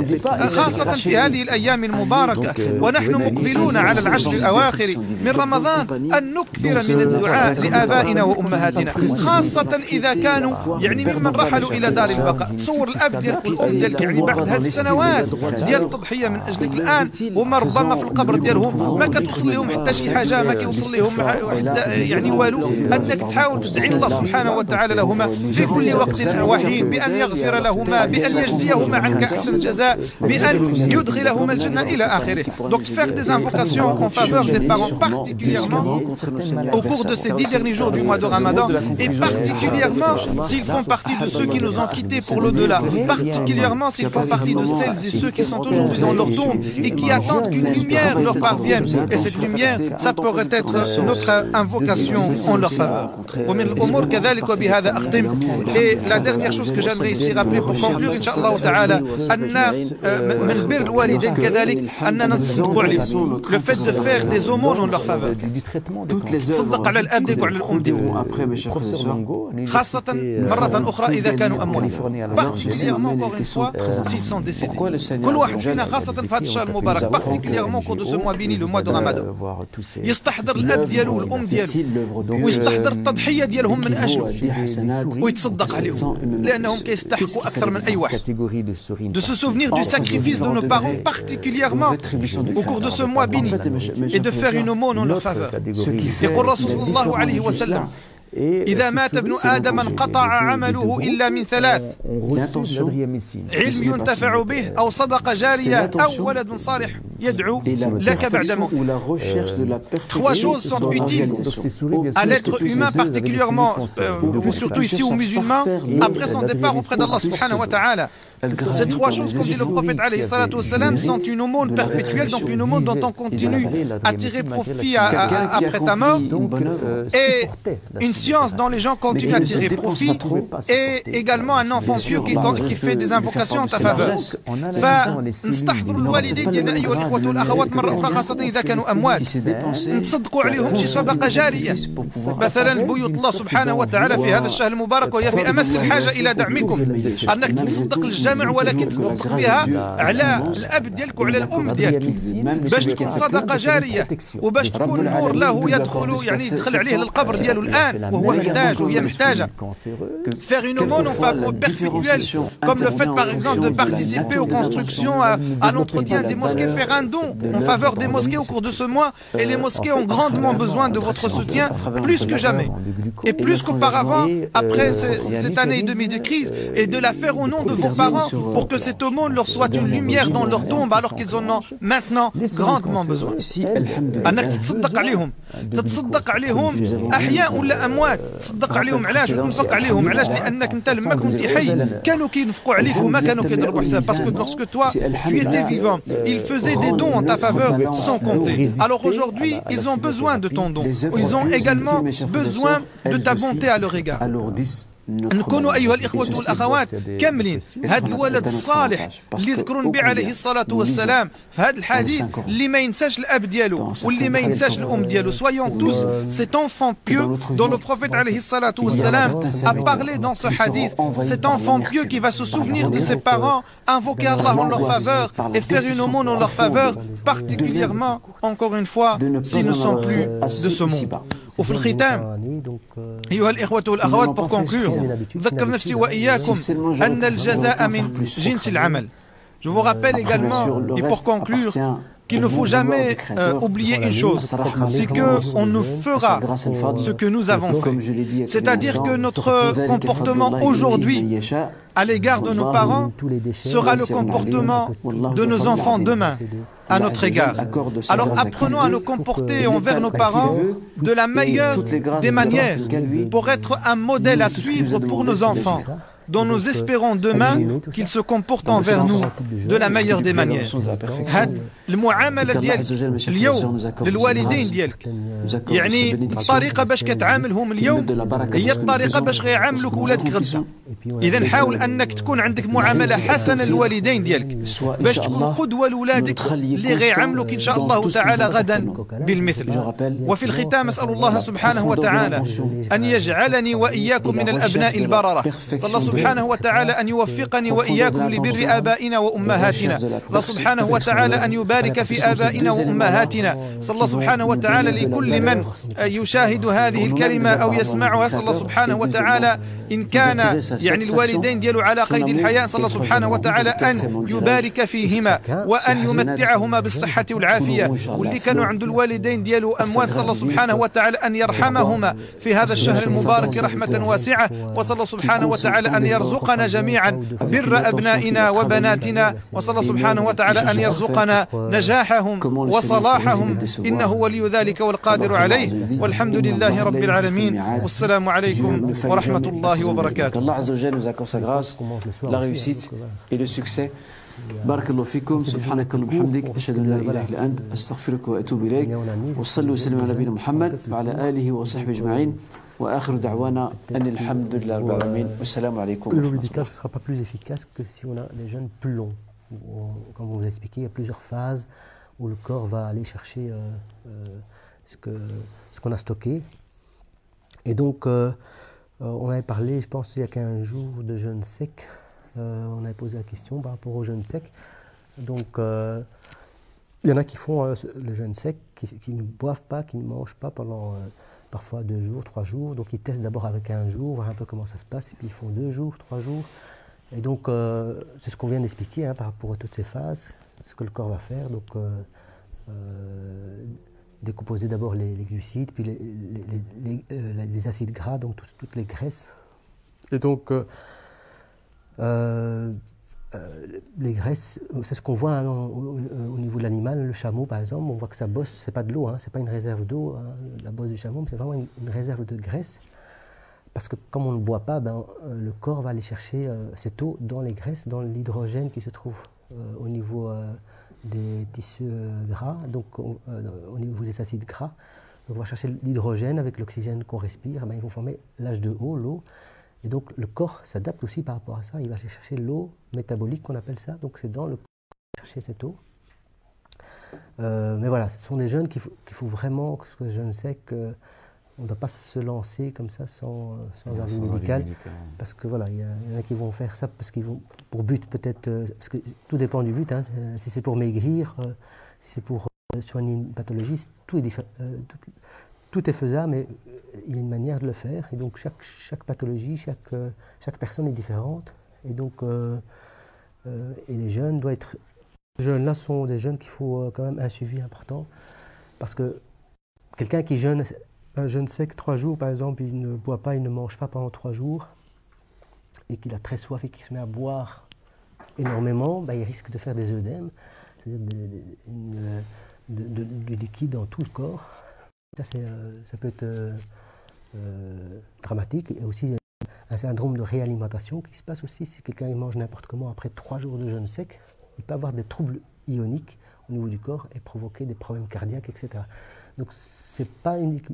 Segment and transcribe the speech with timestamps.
[0.56, 7.01] خاصة في هذه الأيام المباركة ونحن مقبلون على العشر الأواخر من رمضان أن كثيرا من
[7.01, 8.91] الدعاء لآبائنا وأمهاتنا
[9.25, 12.49] خاصة إذا كانوا يعني ممن رحلوا إلى دار البقاء.
[12.59, 15.27] تصور الأب ديالك والأم ديالك يعني بعد هذه السنوات
[15.65, 20.15] ديال التضحية من أجلك الآن هما ربما في القبر ديالهم ما كتوصل لهم حتى شي
[20.15, 21.13] حاجة ما كيوصل لهم
[21.87, 27.59] يعني والو أنك تحاول تدعي الله سبحانه وتعالى لهما في كل وقت وحين بأن يغفر
[27.59, 32.45] لهما بأن يجزيهما عنك أحسن الجزاء بأن يدخلهما الجنة إلى آخره.
[32.69, 36.01] Donc faire des invocations en faveur des parents particulièrement
[36.73, 40.83] au cours de ces dix derniers jours du mois de Ramadan, et particulièrement s'ils font
[40.83, 44.93] partie de ceux qui nous ont quittés pour l'au-delà, particulièrement s'ils font partie de celles
[45.07, 48.85] et ceux qui sont aujourd'hui dans leur tombe et qui attendent qu'une lumière leur parvienne.
[49.11, 53.11] Et cette lumière, ça pourrait être notre invocation en leur faveur.
[55.75, 59.01] Et la dernière chose que j'aimerais ici rappeler pour conclure, Inch'Allah ta'ala,
[63.51, 65.31] le fait de faire des aumônes en leur faveur.
[66.07, 67.79] Toutes تصدق على الأب ديالك وعلى الأم.
[67.79, 70.03] ديالك خاصة
[70.49, 71.89] مرة أخرى إذا كانوا اموال
[72.35, 74.77] باختيكليغمون كوغ سوا سي سون ديسيدي
[75.25, 78.67] كل واحد فينا خاصة في هذا الشهر المبارك باختيكليغمون كو دو سو موا بيني لو
[78.67, 79.35] موا دو رمضان
[79.97, 81.71] يستحضر الأب ديالو والأم ديالو.
[82.29, 84.29] ويستحضر التضحية ديالهم من أجله.
[85.23, 88.19] ويتصدق عليهم لأنهم كيستحقوا أكثر من أي واحد.
[88.99, 91.97] دو سو سوفنير دو ساكريفيس دو نو بارون باختيكليغمون
[92.55, 93.51] au cours de ce mois béni
[94.15, 95.51] et de faire une aumône en leur faveur.
[96.24, 97.88] يقول الرسول صلى الله عليه وسلم
[98.36, 101.82] إذا مات ابن آدم انقطع عمله إلا من ثلاث
[103.52, 107.62] علم ينتفع به أو صدقة جارية أو ولد صالح يدعو
[107.98, 108.70] لك بعد موت
[110.08, 111.32] Trois choses sont utiles
[112.14, 115.64] à l'être humain particulièrement, euh, surtout ici aux musulmans,
[116.00, 118.10] après son départ auprès d'Allah subhanahu wa ta'ala.
[118.72, 119.98] Ces trois choses, comme dit le prophète
[120.62, 123.68] salam, sont une aumône perpétuelle, donc une aumône dont on continue
[124.02, 126.20] à tirer profit à, à, après ta mort,
[127.24, 127.48] et
[128.00, 130.18] une science dont les gens continuent à tirer profit,
[130.70, 132.34] et également un enfant pieux qui,
[132.68, 134.16] qui fait des invocations en ta faveur.
[134.80, 139.36] فنستحضر الوالدين ديالنا ايها الاخوه والاخوات مره اخرى خاصه اذا كانوا اموات
[139.88, 141.76] نتصدقوا عليهم شي صدقه جاريه
[142.26, 146.80] مثلا بيوت الله سبحانه وتعالى في هذا الشهر المبارك وهي في امس الحاجه الى دعمكم
[147.32, 149.66] انك تصدق الجامع ولكن تصدق بها
[150.02, 152.02] على الاب ديالك وعلى الام ديالك
[152.72, 154.08] باش تكون صدقه جاريه
[154.42, 159.50] وباش تكون نور له يدخل يعني يدخل عليه للقبر ديالو الان وهو محتاج وهي محتاجه
[160.50, 161.08] faire une aumône
[161.66, 162.22] perpétuelle
[162.66, 166.90] comme le fait par exemple de participer aux constructions à, à l'entretien des mosquées faire
[167.00, 167.26] un don
[167.58, 170.86] en faveur des mosquées au cours de ce mois et les mosquées ont grandement besoin
[170.96, 171.66] de votre soutien
[172.06, 172.68] plus que jamais
[173.28, 174.24] et plus qu'auparavant
[174.62, 174.88] après
[175.42, 178.23] cette année et demie de crise et de la faire au nom de vos parents
[178.54, 181.60] pour que cette aumône leur soit une lumière dans leur tombe alors qu'ils en ont
[181.80, 183.34] maintenant grandement besoin
[184.26, 185.30] انك تتصدق عليهم
[185.72, 186.72] تتصدق عليهم
[187.12, 192.28] احياء ولا اموات تصدق عليهم علاش تنفق عليهم علاش لانك انت لما كنت حي كانوا
[192.28, 194.86] كينفقوا عليك وما كانوا كيضربوا حساب parce que lorsque toi
[195.28, 199.88] tu étais vivant ils faisaient des dons en ta faveur sans compter alors aujourd'hui ils
[199.88, 200.84] ont besoin de ton don
[201.22, 201.98] ils ont également
[202.40, 202.76] besoin
[203.12, 204.20] de ta bonté à leur égard
[205.10, 206.88] نكونوا ايها الاخوه والاخوات
[207.20, 212.78] كاملين هذا الولد الصالح اللي ذكرون به عليه الصلاه والسلام في هذا الحديث اللي ما
[212.78, 216.06] ينساش الاب ديالو واللي ما ينساش الام ديالو soyons tous
[216.38, 217.26] cet enfant pieux
[217.58, 220.92] dont le prophète عليه الصلاه والسلام a parlé dans ce hadith
[221.22, 225.26] cet enfant pieux qui va se souvenir de ses parents invoquer Allah en leur faveur
[225.54, 226.92] et faire une aumône en leur faveur
[227.24, 230.24] particulièrement encore une fois s'ils ne sont plus
[230.64, 231.20] de ce monde
[231.58, 232.40] وفي الختام
[233.32, 234.93] أيها الإخوة والأخوات pour conclure
[235.36, 236.54] ذكر نفسي وإياكم
[237.02, 239.08] أن الجزاء من جنس العمل
[239.62, 241.70] Je vous rappelle également, et pour conclure,
[242.30, 244.54] qu'il ne faut jamais euh, oublier une chose,
[244.86, 246.40] c'est qu'on nous fera
[246.96, 248.46] ce que nous avons fait.
[248.48, 251.18] C'est-à-dire que notre comportement aujourd'hui
[251.94, 253.12] à l'égard de nos parents
[253.52, 256.38] sera le comportement de nos enfants demain
[256.89, 257.55] à notre égard.
[258.09, 260.57] Alors apprenons à nous comporter envers nos parents
[260.97, 261.77] de la meilleure
[262.21, 262.77] des manières
[263.31, 265.81] pour être un modèle à suivre pour nos enfants
[266.29, 267.55] dont nous espérons demain
[267.93, 269.21] qu'ils se comportent envers nous
[269.71, 270.75] de la meilleure des manières.
[271.89, 272.81] المعامله ديالك
[273.27, 275.07] اليوم للوالدين ديالك
[275.69, 278.05] يعني الطريقة باش كتعاملهم اليوم
[278.53, 280.63] هي الطريقة باش غيعاملوك ولادك غدا
[281.21, 284.57] اذا حاول انك تكون عندك معامله حسنه للوالدين ديالك
[284.99, 289.65] باش تكون قدوه لولادك اللي غيعاملوك ان شاء الله تعالى غدا بالمثل
[290.21, 292.43] وفي الختام اسال الله سبحانه وتعالى
[292.91, 295.43] ان يجعلني واياكم من الابناء البرره
[295.75, 299.97] صلى سبحانه وتعالى أن يوفقني وإياكم لبر آبائنا وأمهاتنا.
[300.29, 303.57] الله سبحانه وتعالى أن يبارك في آبائنا وأمهاتنا.
[303.81, 305.63] صلى الله سبحانه وتعالى لكل من
[305.99, 308.27] يشاهد هذه الكلمة أو يسمعها.
[308.27, 309.59] صلى الله سبحانه وتعالى
[309.91, 312.65] إن كان يعني الوالدين ديالو على قيد الحياة.
[312.65, 317.91] صلى الله سبحانه وتعالى أن يبارك فيهما وأن يمتعهما بالصحة والعافية.
[318.07, 323.03] واللي كانوا عند الوالدين ديالو أموات صلى الله سبحانه وتعالى أن يرحمهما في هذا الشهر
[323.03, 324.49] المبارك رحمة واسعة.
[324.75, 330.79] وصلى الله سبحانه وتعالى أن يرزقنا جميعا بر أبنائنا وبناتنا؟ وصلى الله سبحانه وتعالى أن
[330.79, 332.37] يرزقنا نجاحهم
[332.75, 333.57] وصلاحهم.
[333.85, 335.69] إنه ولي ذلك والقادر عليه.
[336.01, 337.53] والحمد لله رب العالمين.
[337.83, 340.39] والسلام عليكم ورحمة الله وبركاته.
[340.55, 341.77] Azza wa Jalla nous accorde sa grâce,
[342.23, 342.89] la réussite
[343.31, 343.89] et le succès.
[344.65, 348.89] بارك الله فيكم سبحانك اللهم وبحمدك اشهد ان لا اله الا انت استغفرك واتوب اليك
[349.37, 352.35] وصلوا وسلموا على نبينا محمد وعلى اله وصحبه اجمعين
[352.80, 357.20] واخر دعوانا ان الحمد لله رب العالمين والسلام عليكم Le médical ne sera pas plus
[357.20, 359.14] efficace que si on a des jeunes plus longs.
[360.14, 361.66] Comme on vous a expliqué, il y a plusieurs phases
[362.20, 363.58] où le corps va aller chercher euh,
[364.06, 364.24] euh,
[364.86, 365.18] ce qu'on
[365.72, 366.42] ce qu'on a stocké.
[367.64, 368.30] Et donc, euh,
[369.02, 371.88] euh, on avait parlé, je pense, il y a 15 jours de jeûne sec.
[372.38, 374.44] Euh, on avait posé la question par rapport au jeûne sec.
[375.18, 376.00] Donc, euh,
[377.02, 379.66] il y en a qui font euh, ce- le jeûne sec, qui, qui ne boivent
[379.72, 380.98] pas, qui ne mangent pas pendant euh,
[381.55, 382.75] parfois deux jours, trois jours.
[382.75, 385.15] Donc, ils testent d'abord avec un jour, voir un peu comment ça se passe, et
[385.15, 386.43] puis ils font deux jours, trois jours.
[387.15, 390.33] Et donc, euh, c'est ce qu'on vient d'expliquer hein, par rapport à toutes ces phases,
[390.65, 391.49] ce que le corps va faire.
[391.49, 392.01] Donc, euh,
[392.67, 393.63] euh,
[394.21, 395.97] décomposer d'abord les, les glucides, puis les,
[397.53, 399.29] les- acides gras, donc toutes les graisses.
[400.11, 400.51] Et donc,
[403.35, 407.13] euh, les graisses, c'est ce qu'on voit hein, au, au- au niveau de l'animal, le
[407.13, 409.39] chameau par exemple, on voit que sa bosse, c'est pas de l'eau, hein, c'est pas
[409.39, 410.23] une réserve d'eau, hein,
[410.63, 412.79] la bosse du chameau, c'est vraiment une, réserve de graisse.
[413.73, 416.69] Parce que comme on ne boit pas, ben, euh, le corps va aller chercher euh,
[416.75, 419.15] cette eau dans les graisses, dans l'hydrogène qui se trouve
[419.79, 420.31] au niveau
[421.03, 421.91] des tissus
[422.27, 423.17] gras, donc on-
[423.71, 424.71] au niveau des acides gras.
[425.27, 429.21] Donc on va chercher l'hydrogène avec l'oxygène qu'on respire, ben, ils vont former l'H2O, l'eau.
[429.85, 432.71] Et donc le corps s'adapte aussi par rapport à ça, il va aller chercher l'eau
[432.95, 435.75] métabolique qu'on appelle ça, donc c'est dans le corps qu'il va chercher cette eau.
[437.39, 440.55] Euh, mais voilà, ce sont des jeunes qu'il faut, vraiment, parce que je ne sais
[440.55, 440.93] que
[441.57, 444.61] on ne doit pas se lancer comme ça sans, euh, sans avis médical.
[445.17, 447.83] Parce que voilà, il y, en a qui vont faire ça parce qu'ils vont pour
[447.83, 448.97] but peut-être, euh, parce que
[449.29, 449.89] tout dépend du but.
[449.93, 450.01] hein,
[450.35, 451.53] si c'est pour maigrir, euh,
[451.99, 452.47] si c'est pour
[452.81, 454.77] soigner une pathologie, tout est, diffé- euh,
[455.75, 458.07] tout, est faisable, mais euh, il y a une manière de le faire.
[458.13, 460.09] Et donc chaque, chaque pathologie, chaque, euh,
[460.39, 461.53] chaque personne est différente.
[461.83, 462.57] Et donc, euh,
[463.45, 464.77] et les jeunes doivent être,
[465.37, 468.07] ces jeunes-là sont des jeunes qu'il faut quand même un suivi important,
[468.79, 469.21] parce que
[469.97, 470.63] quelqu'un qui jeûne
[471.17, 473.87] un jeûne sec trois jours, par exemple, il ne boit pas, il ne mange pas
[473.87, 474.67] pendant trois jours,
[475.89, 477.67] et qu'il a très soif et qu'il se met à boire
[478.39, 480.31] énormément, ben, il risque de faire des œdèmes,
[480.79, 482.23] c'est-à-dire
[482.67, 484.64] du liquide dans tout le corps.
[485.35, 486.55] Euh, ça peut être euh,
[487.35, 488.71] euh, dramatique.
[488.71, 489.15] Et aussi
[489.69, 493.39] un syndrome de réalimentation qui se passe aussi si quelqu'un mange n'importe comment après trois
[493.39, 494.19] jours de jeûne sec.
[494.57, 498.49] Il peut avoir des troubles ioniques au niveau du corps et provoquer des problèmes cardiaques,
[498.49, 498.83] etc.
[499.37, 500.67] Donc c'est pas unique.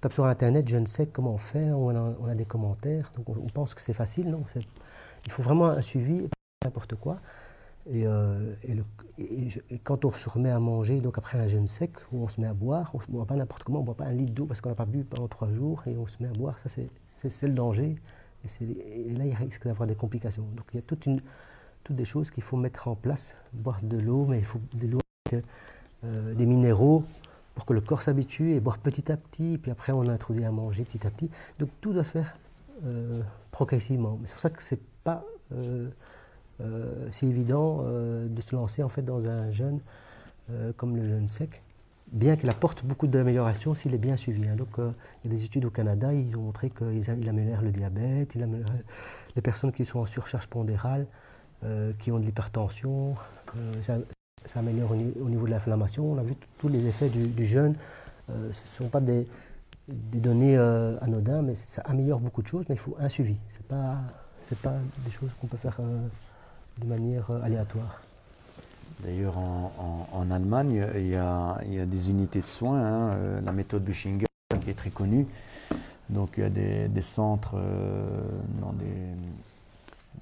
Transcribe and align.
tape 0.00 0.12
sur 0.12 0.24
Internet, 0.26 0.68
je 0.68 0.76
ne 0.76 0.86
sais 0.86 1.06
comment 1.06 1.38
faire, 1.38 1.78
on 1.78 1.90
a, 1.90 2.14
on 2.20 2.26
a 2.26 2.34
des 2.34 2.44
commentaires, 2.44 3.10
donc 3.16 3.28
on, 3.28 3.46
pense 3.46 3.74
que 3.74 3.80
c'est 3.80 3.94
facile, 3.94 4.28
non 4.28 4.44
Il 5.24 5.32
faut 5.32 5.42
vraiment 5.42 5.66
un 5.66 5.80
suivi, 5.80 6.28
n'importe 6.62 6.96
quoi. 6.96 7.20
Et, 7.86 8.06
euh, 8.06 8.54
et, 9.18 9.78
quand 9.82 10.06
on 10.06 10.10
se 10.10 10.28
remet 10.28 10.50
à 10.50 10.58
manger, 10.58 11.00
donc 11.00 11.18
après 11.18 11.38
un 11.38 11.48
jeûne 11.48 11.66
sec, 11.66 11.92
où 12.12 12.24
on 12.24 12.28
se 12.28 12.40
met 12.40 12.46
à 12.46 12.54
boire, 12.54 12.90
on 12.94 12.98
ne 12.98 13.04
boit 13.08 13.26
pas 13.26 13.36
n'importe 13.36 13.62
comment, 13.62 13.80
on 13.80 13.82
ne 13.82 13.86
boit 13.86 13.96
pas 13.96 14.06
un 14.06 14.12
litre 14.12 14.32
d'eau 14.32 14.46
parce 14.46 14.60
qu'on 14.60 14.70
n'a 14.70 14.74
pas 14.74 14.86
bu 14.86 15.04
pendant 15.04 15.28
trois 15.28 15.52
jours, 15.52 15.82
et 15.86 15.96
on 15.96 16.06
se 16.06 16.22
met 16.22 16.28
à 16.28 16.32
boire, 16.32 16.58
ça 16.58 16.68
c'est 16.68 17.46
le 17.46 17.52
danger. 17.52 17.96
Et, 18.44 19.14
là, 19.14 19.26
il 19.26 19.34
risque 19.34 19.64
d'avoir 19.64 19.86
des 19.86 19.94
complications. 19.94 20.44
Donc 20.54 20.66
il 20.72 20.76
y 20.76 20.78
a 20.78 20.82
toutes 20.82 21.08
des 21.90 22.04
choses 22.04 22.30
qu'il 22.30 22.42
faut 22.42 22.56
mettre 22.56 22.88
en 22.88 22.94
place. 22.94 23.36
Boire 23.52 23.80
de 23.82 23.98
l'eau, 23.98 24.26
mais 24.26 24.38
il 24.38 24.44
faut 24.44 24.60
de 24.74 24.86
l'eau 24.86 25.00
avec 25.26 25.44
euh, 26.04 26.34
des 26.34 26.46
minéraux 26.46 27.04
pour 27.54 27.64
que 27.64 27.72
le 27.72 27.80
corps 27.80 28.02
s'habitue 28.02 28.52
et 28.52 28.60
boire 28.60 28.78
petit 28.78 29.10
à 29.10 29.16
petit. 29.16 29.58
Puis 29.58 29.70
après, 29.70 29.92
on 29.92 30.08
introduit 30.08 30.44
à 30.44 30.50
manger 30.50 30.84
petit 30.84 31.06
à 31.06 31.10
petit. 31.10 31.30
Donc 31.58 31.70
tout 31.80 31.92
doit 31.92 32.04
se 32.04 32.10
faire 32.10 32.36
euh, 32.84 33.22
progressivement. 33.50 34.18
Mais 34.20 34.26
c'est 34.26 34.34
pour 34.34 34.42
ça 34.42 34.50
que 34.50 34.62
c'est 34.62 34.80
pas 35.04 35.24
si 37.10 37.26
évident 37.26 37.82
de 37.82 38.40
se 38.40 38.54
lancer 38.54 38.82
en 38.82 38.88
fait 38.88 39.02
dans 39.02 39.28
un 39.28 39.50
jeûne 39.50 39.80
comme 40.76 40.96
le 40.96 41.08
jeûne 41.08 41.28
sec 41.28 41.62
bien 42.12 42.36
qu'il 42.36 42.48
apporte 42.48 42.84
beaucoup 42.84 43.06
d'améliorations 43.06 43.74
s'il 43.74 43.94
est 43.94 43.98
bien 43.98 44.16
suivi. 44.16 44.46
Hein. 44.46 44.54
Donc, 44.56 44.68
il 44.78 45.30
y 45.30 45.34
a 45.34 45.36
des 45.36 45.44
études 45.44 45.64
au 45.64 45.70
Canada, 45.70 46.12
ils 46.12 46.36
ont 46.36 46.42
montré 46.42 46.70
qu'il 46.70 47.28
améliore 47.28 47.62
le 47.62 47.72
diabète, 47.72 48.36
les 48.36 49.42
personnes 49.42 49.72
qui 49.72 49.84
sont 49.84 49.98
en 49.98 50.04
surcharge 50.04 50.46
pondérale, 50.46 51.06
euh, 51.64 51.92
qui 51.98 52.12
ont 52.12 52.18
de 52.18 52.24
l'hypertension. 52.24 53.14
Euh, 53.56 53.82
ça, 53.82 54.58
améliore 54.58 54.90
au, 54.92 55.28
niveau 55.30 55.46
de 55.46 55.50
l'inflammation. 55.50 56.12
On 56.12 56.18
a 56.18 56.22
vu 56.22 56.34
tous 56.58 56.68
les 56.68 56.86
effets 56.86 57.08
du, 57.08 57.46
jeûne. 57.46 57.74
Euh, 58.28 58.52
ce 58.52 58.60
ne 58.60 58.66
sont 58.84 58.88
pas 58.88 59.00
des, 59.00 59.26
données 59.88 60.58
anodines, 61.00 61.42
mais 61.42 61.54
ça 61.54 61.80
améliore 61.86 62.20
beaucoup 62.20 62.42
de 62.42 62.46
choses, 62.46 62.66
mais 62.68 62.74
il 62.74 62.80
faut 62.80 62.96
un 62.98 63.08
suivi. 63.08 63.36
Ce 63.48 63.58
n'est 63.58 63.64
pas, 63.66 63.98
pas 64.62 64.74
des 65.04 65.10
choses 65.10 65.30
qu'on 65.40 65.46
peut 65.46 65.56
faire 65.56 65.80
de 66.78 66.86
manière 66.86 67.30
aléatoire. 67.42 68.00
D'ailleurs, 69.02 69.36
en, 69.38 70.30
Allemagne, 70.30 70.86
il 70.94 71.08
y, 71.08 71.16
a, 71.16 71.58
des 71.86 72.10
unités 72.10 72.40
de 72.40 72.46
soins, 72.46 72.80
hein, 72.80 73.40
la 73.42 73.52
méthode 73.52 73.84
Bushinger 73.84 74.26
qui 74.62 74.70
est 74.70 74.74
très 74.74 74.90
connue. 74.90 75.26
Donc 76.08 76.34
il 76.36 76.42
y 76.42 76.46
a 76.46 76.50
des, 76.50 77.02
centres 77.02 77.56
dans 78.60 78.72
des 78.72 78.88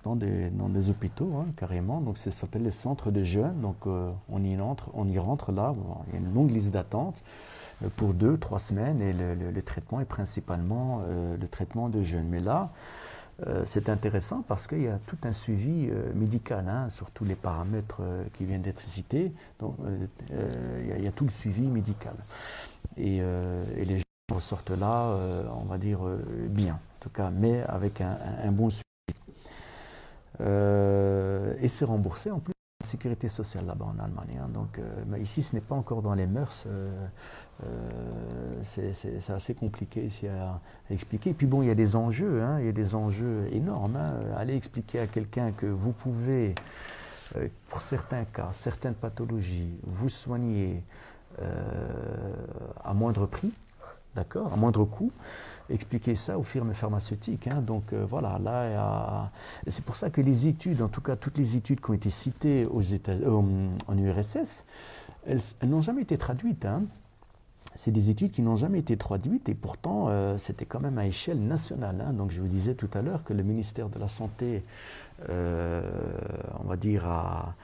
dans 0.05 0.17
des, 0.17 0.91
hôpitaux, 0.91 1.31
hein, 1.37 1.47
carrément. 1.57 2.01
Donc, 2.01 2.19
ça 2.19 2.31
s'appelle 2.31 2.63
les 2.63 2.71
centres 2.71 3.11
de 3.11 3.23
jeunes. 3.23 3.61
Donc, 3.61 3.77
euh, 3.87 4.11
on, 4.31 4.43
y 4.43 4.61
entre, 4.61 4.91
on 4.95 5.07
y 5.07 5.19
rentre 5.19 5.53
là. 5.53 5.75
il 6.09 6.15
y 6.15 6.17
a 6.17 6.21
une 6.21 6.35
longue 6.35 6.51
liste 6.51 6.73
d'attente 6.73 7.23
euh, 7.85 7.89
pour 7.97 8.13
deux, 8.13 8.37
trois 8.37 8.59
semaines. 8.59 9.01
Et 9.01 9.13
le, 9.13 9.63
traitement 9.63 10.01
est 10.01 10.07
principalement 10.07 11.03
euh, 11.07 11.37
le 11.37 11.49
traitement 11.49 11.89
de 11.89 12.03
jeunes. 12.03 12.27
Mais 12.29 12.41
là, 12.41 12.71
c'est 13.65 13.89
intéressant 13.89 14.45
parce 14.47 14.69
qu'il 14.69 14.83
y 14.83 14.89
a 14.89 14.99
tout 15.07 15.17
un 15.25 15.33
suivi 15.33 15.91
médical 16.15 16.65
hein, 16.69 16.89
sur 16.91 17.11
tous 17.11 17.25
les 17.25 17.35
paramètres 17.35 18.01
qui 18.35 18.45
viennent 18.45 18.63
d'être 18.63 18.81
cités. 18.81 19.33
Donc, 19.59 19.77
il 20.31 21.03
y, 21.03 21.09
a 21.09 21.13
tout 21.13 21.25
le 21.25 21.31
suivi 21.31 21.67
médical. 21.67 22.15
Et, 22.97 23.21
les 23.21 23.99
gens 23.99 24.39
sortent 24.39 24.71
là, 24.71 25.17
on 25.57 25.65
va 25.65 25.79
dire, 25.79 26.01
bien, 26.49 26.75
en 26.75 27.01
tout 27.01 27.11
cas, 27.11 27.31
mais 27.31 27.63
avec 27.63 28.01
un, 28.01 28.53
bon 28.53 28.71
suivi. 28.71 28.83
Euh, 30.41 31.55
et 31.61 31.69
c'est 31.69 31.85
remboursé 31.85 32.31
en 32.31 32.39
plus 32.39 32.55
sécurité 32.87 33.29
sociale 33.29 33.67
là-bas 33.67 33.87
en 33.87 33.99
Allemagne. 34.03 34.41
Hein. 34.41 34.51
Euh, 34.79 35.19
ici, 35.19 35.43
ce 35.43 35.55
n'est 35.55 35.61
pas 35.61 35.75
encore 35.75 36.03
dans 36.03 36.15
les 36.15 36.27
mœurs. 36.27 36.65
Euh, 36.67 37.07
c'est 38.63 39.31
assez 39.31 39.55
compliqué 39.55 40.05
ici 40.05 40.29
à, 40.29 40.61
expliquer. 40.91 41.31
Et 41.31 41.35
puis 41.35 41.47
bon, 41.47 41.63
il 41.63 41.69
y 41.69 41.71
a 41.71 41.75
des 41.75 41.97
enjeux, 41.97 42.43
hein. 42.43 42.59
il 42.61 42.67
y 42.67 42.69
a 42.69 42.73
des 42.73 42.95
enjeux 42.95 43.49
énormes. 43.53 43.97
Hein. 43.97 44.21
Aller 44.37 44.57
expliquer 44.57 45.01
à 45.01 45.07
quelqu'un 45.07 45.53
que 45.53 45.67
vous 45.67 45.93
pouvez, 45.93 46.55
pour 47.69 47.81
certains 47.81 48.25
cas, 48.25 48.49
certaines 48.53 48.95
pathologies, 48.95 49.79
vous 49.85 50.09
soigner 50.09 50.83
à 52.85 52.93
moindre 52.95 53.27
prix, 53.27 53.53
d'accord, 54.15 54.53
à 54.53 54.57
moindre 54.57 54.85
coût, 54.85 55.13
expliquer 55.71 56.15
ça 56.15 56.39
aux 56.39 56.43
firmes 56.43 56.75
pharmaceutiques. 56.75 57.47
Hein. 57.49 57.63
Donc 57.63 57.93
euh, 57.93 58.05
voilà, 58.09 58.39
là, 58.39 59.31
c'est 59.67 59.85
pour 59.85 59.97
ça 59.97 60.11
que 60.11 60.21
les 60.21 60.49
études, 60.49 60.83
en 60.83 60.89
tout 60.89 61.01
cas 61.01 61.17
toutes 61.17 61.39
les 61.39 61.57
études 61.57 61.81
qui 61.81 61.91
ont 61.91 61.95
été 61.95 62.11
citées 62.11 62.67
aux 62.67 62.83
euh, 62.83 63.69
en 63.89 63.99
URSS, 63.99 64.65
elles, 65.27 65.41
n'ont 65.65 65.81
jamais 65.81 66.03
été 66.03 66.19
traduites. 66.19 66.65
Hein. 66.65 66.83
C'est 67.75 67.91
des 67.91 68.11
études 68.11 68.33
qui 68.33 68.43
n'ont 68.43 68.57
jamais 68.57 68.81
été 68.81 68.97
traduites 68.99 69.49
et 69.49 69.55
pourtant 69.55 70.07
euh, 70.09 70.37
c'était 70.37 70.67
quand 70.67 70.81
même 70.81 70.99
à 70.99 71.07
échelle 71.07 71.41
nationale. 71.41 72.05
Hein. 72.07 72.13
Donc 72.13 72.31
je 72.31 72.41
vous 72.41 72.49
disais 72.49 72.75
tout 72.75 72.91
à 72.93 73.01
l'heure 73.01 73.25
que 73.25 73.33
le 73.33 73.43
ministère 73.43 73.89
de 73.89 73.99
la 73.99 74.09
Santé, 74.09 74.63
on 75.29 76.65
va 76.65 76.77
dire, 76.77 77.07
a, 77.09 77.55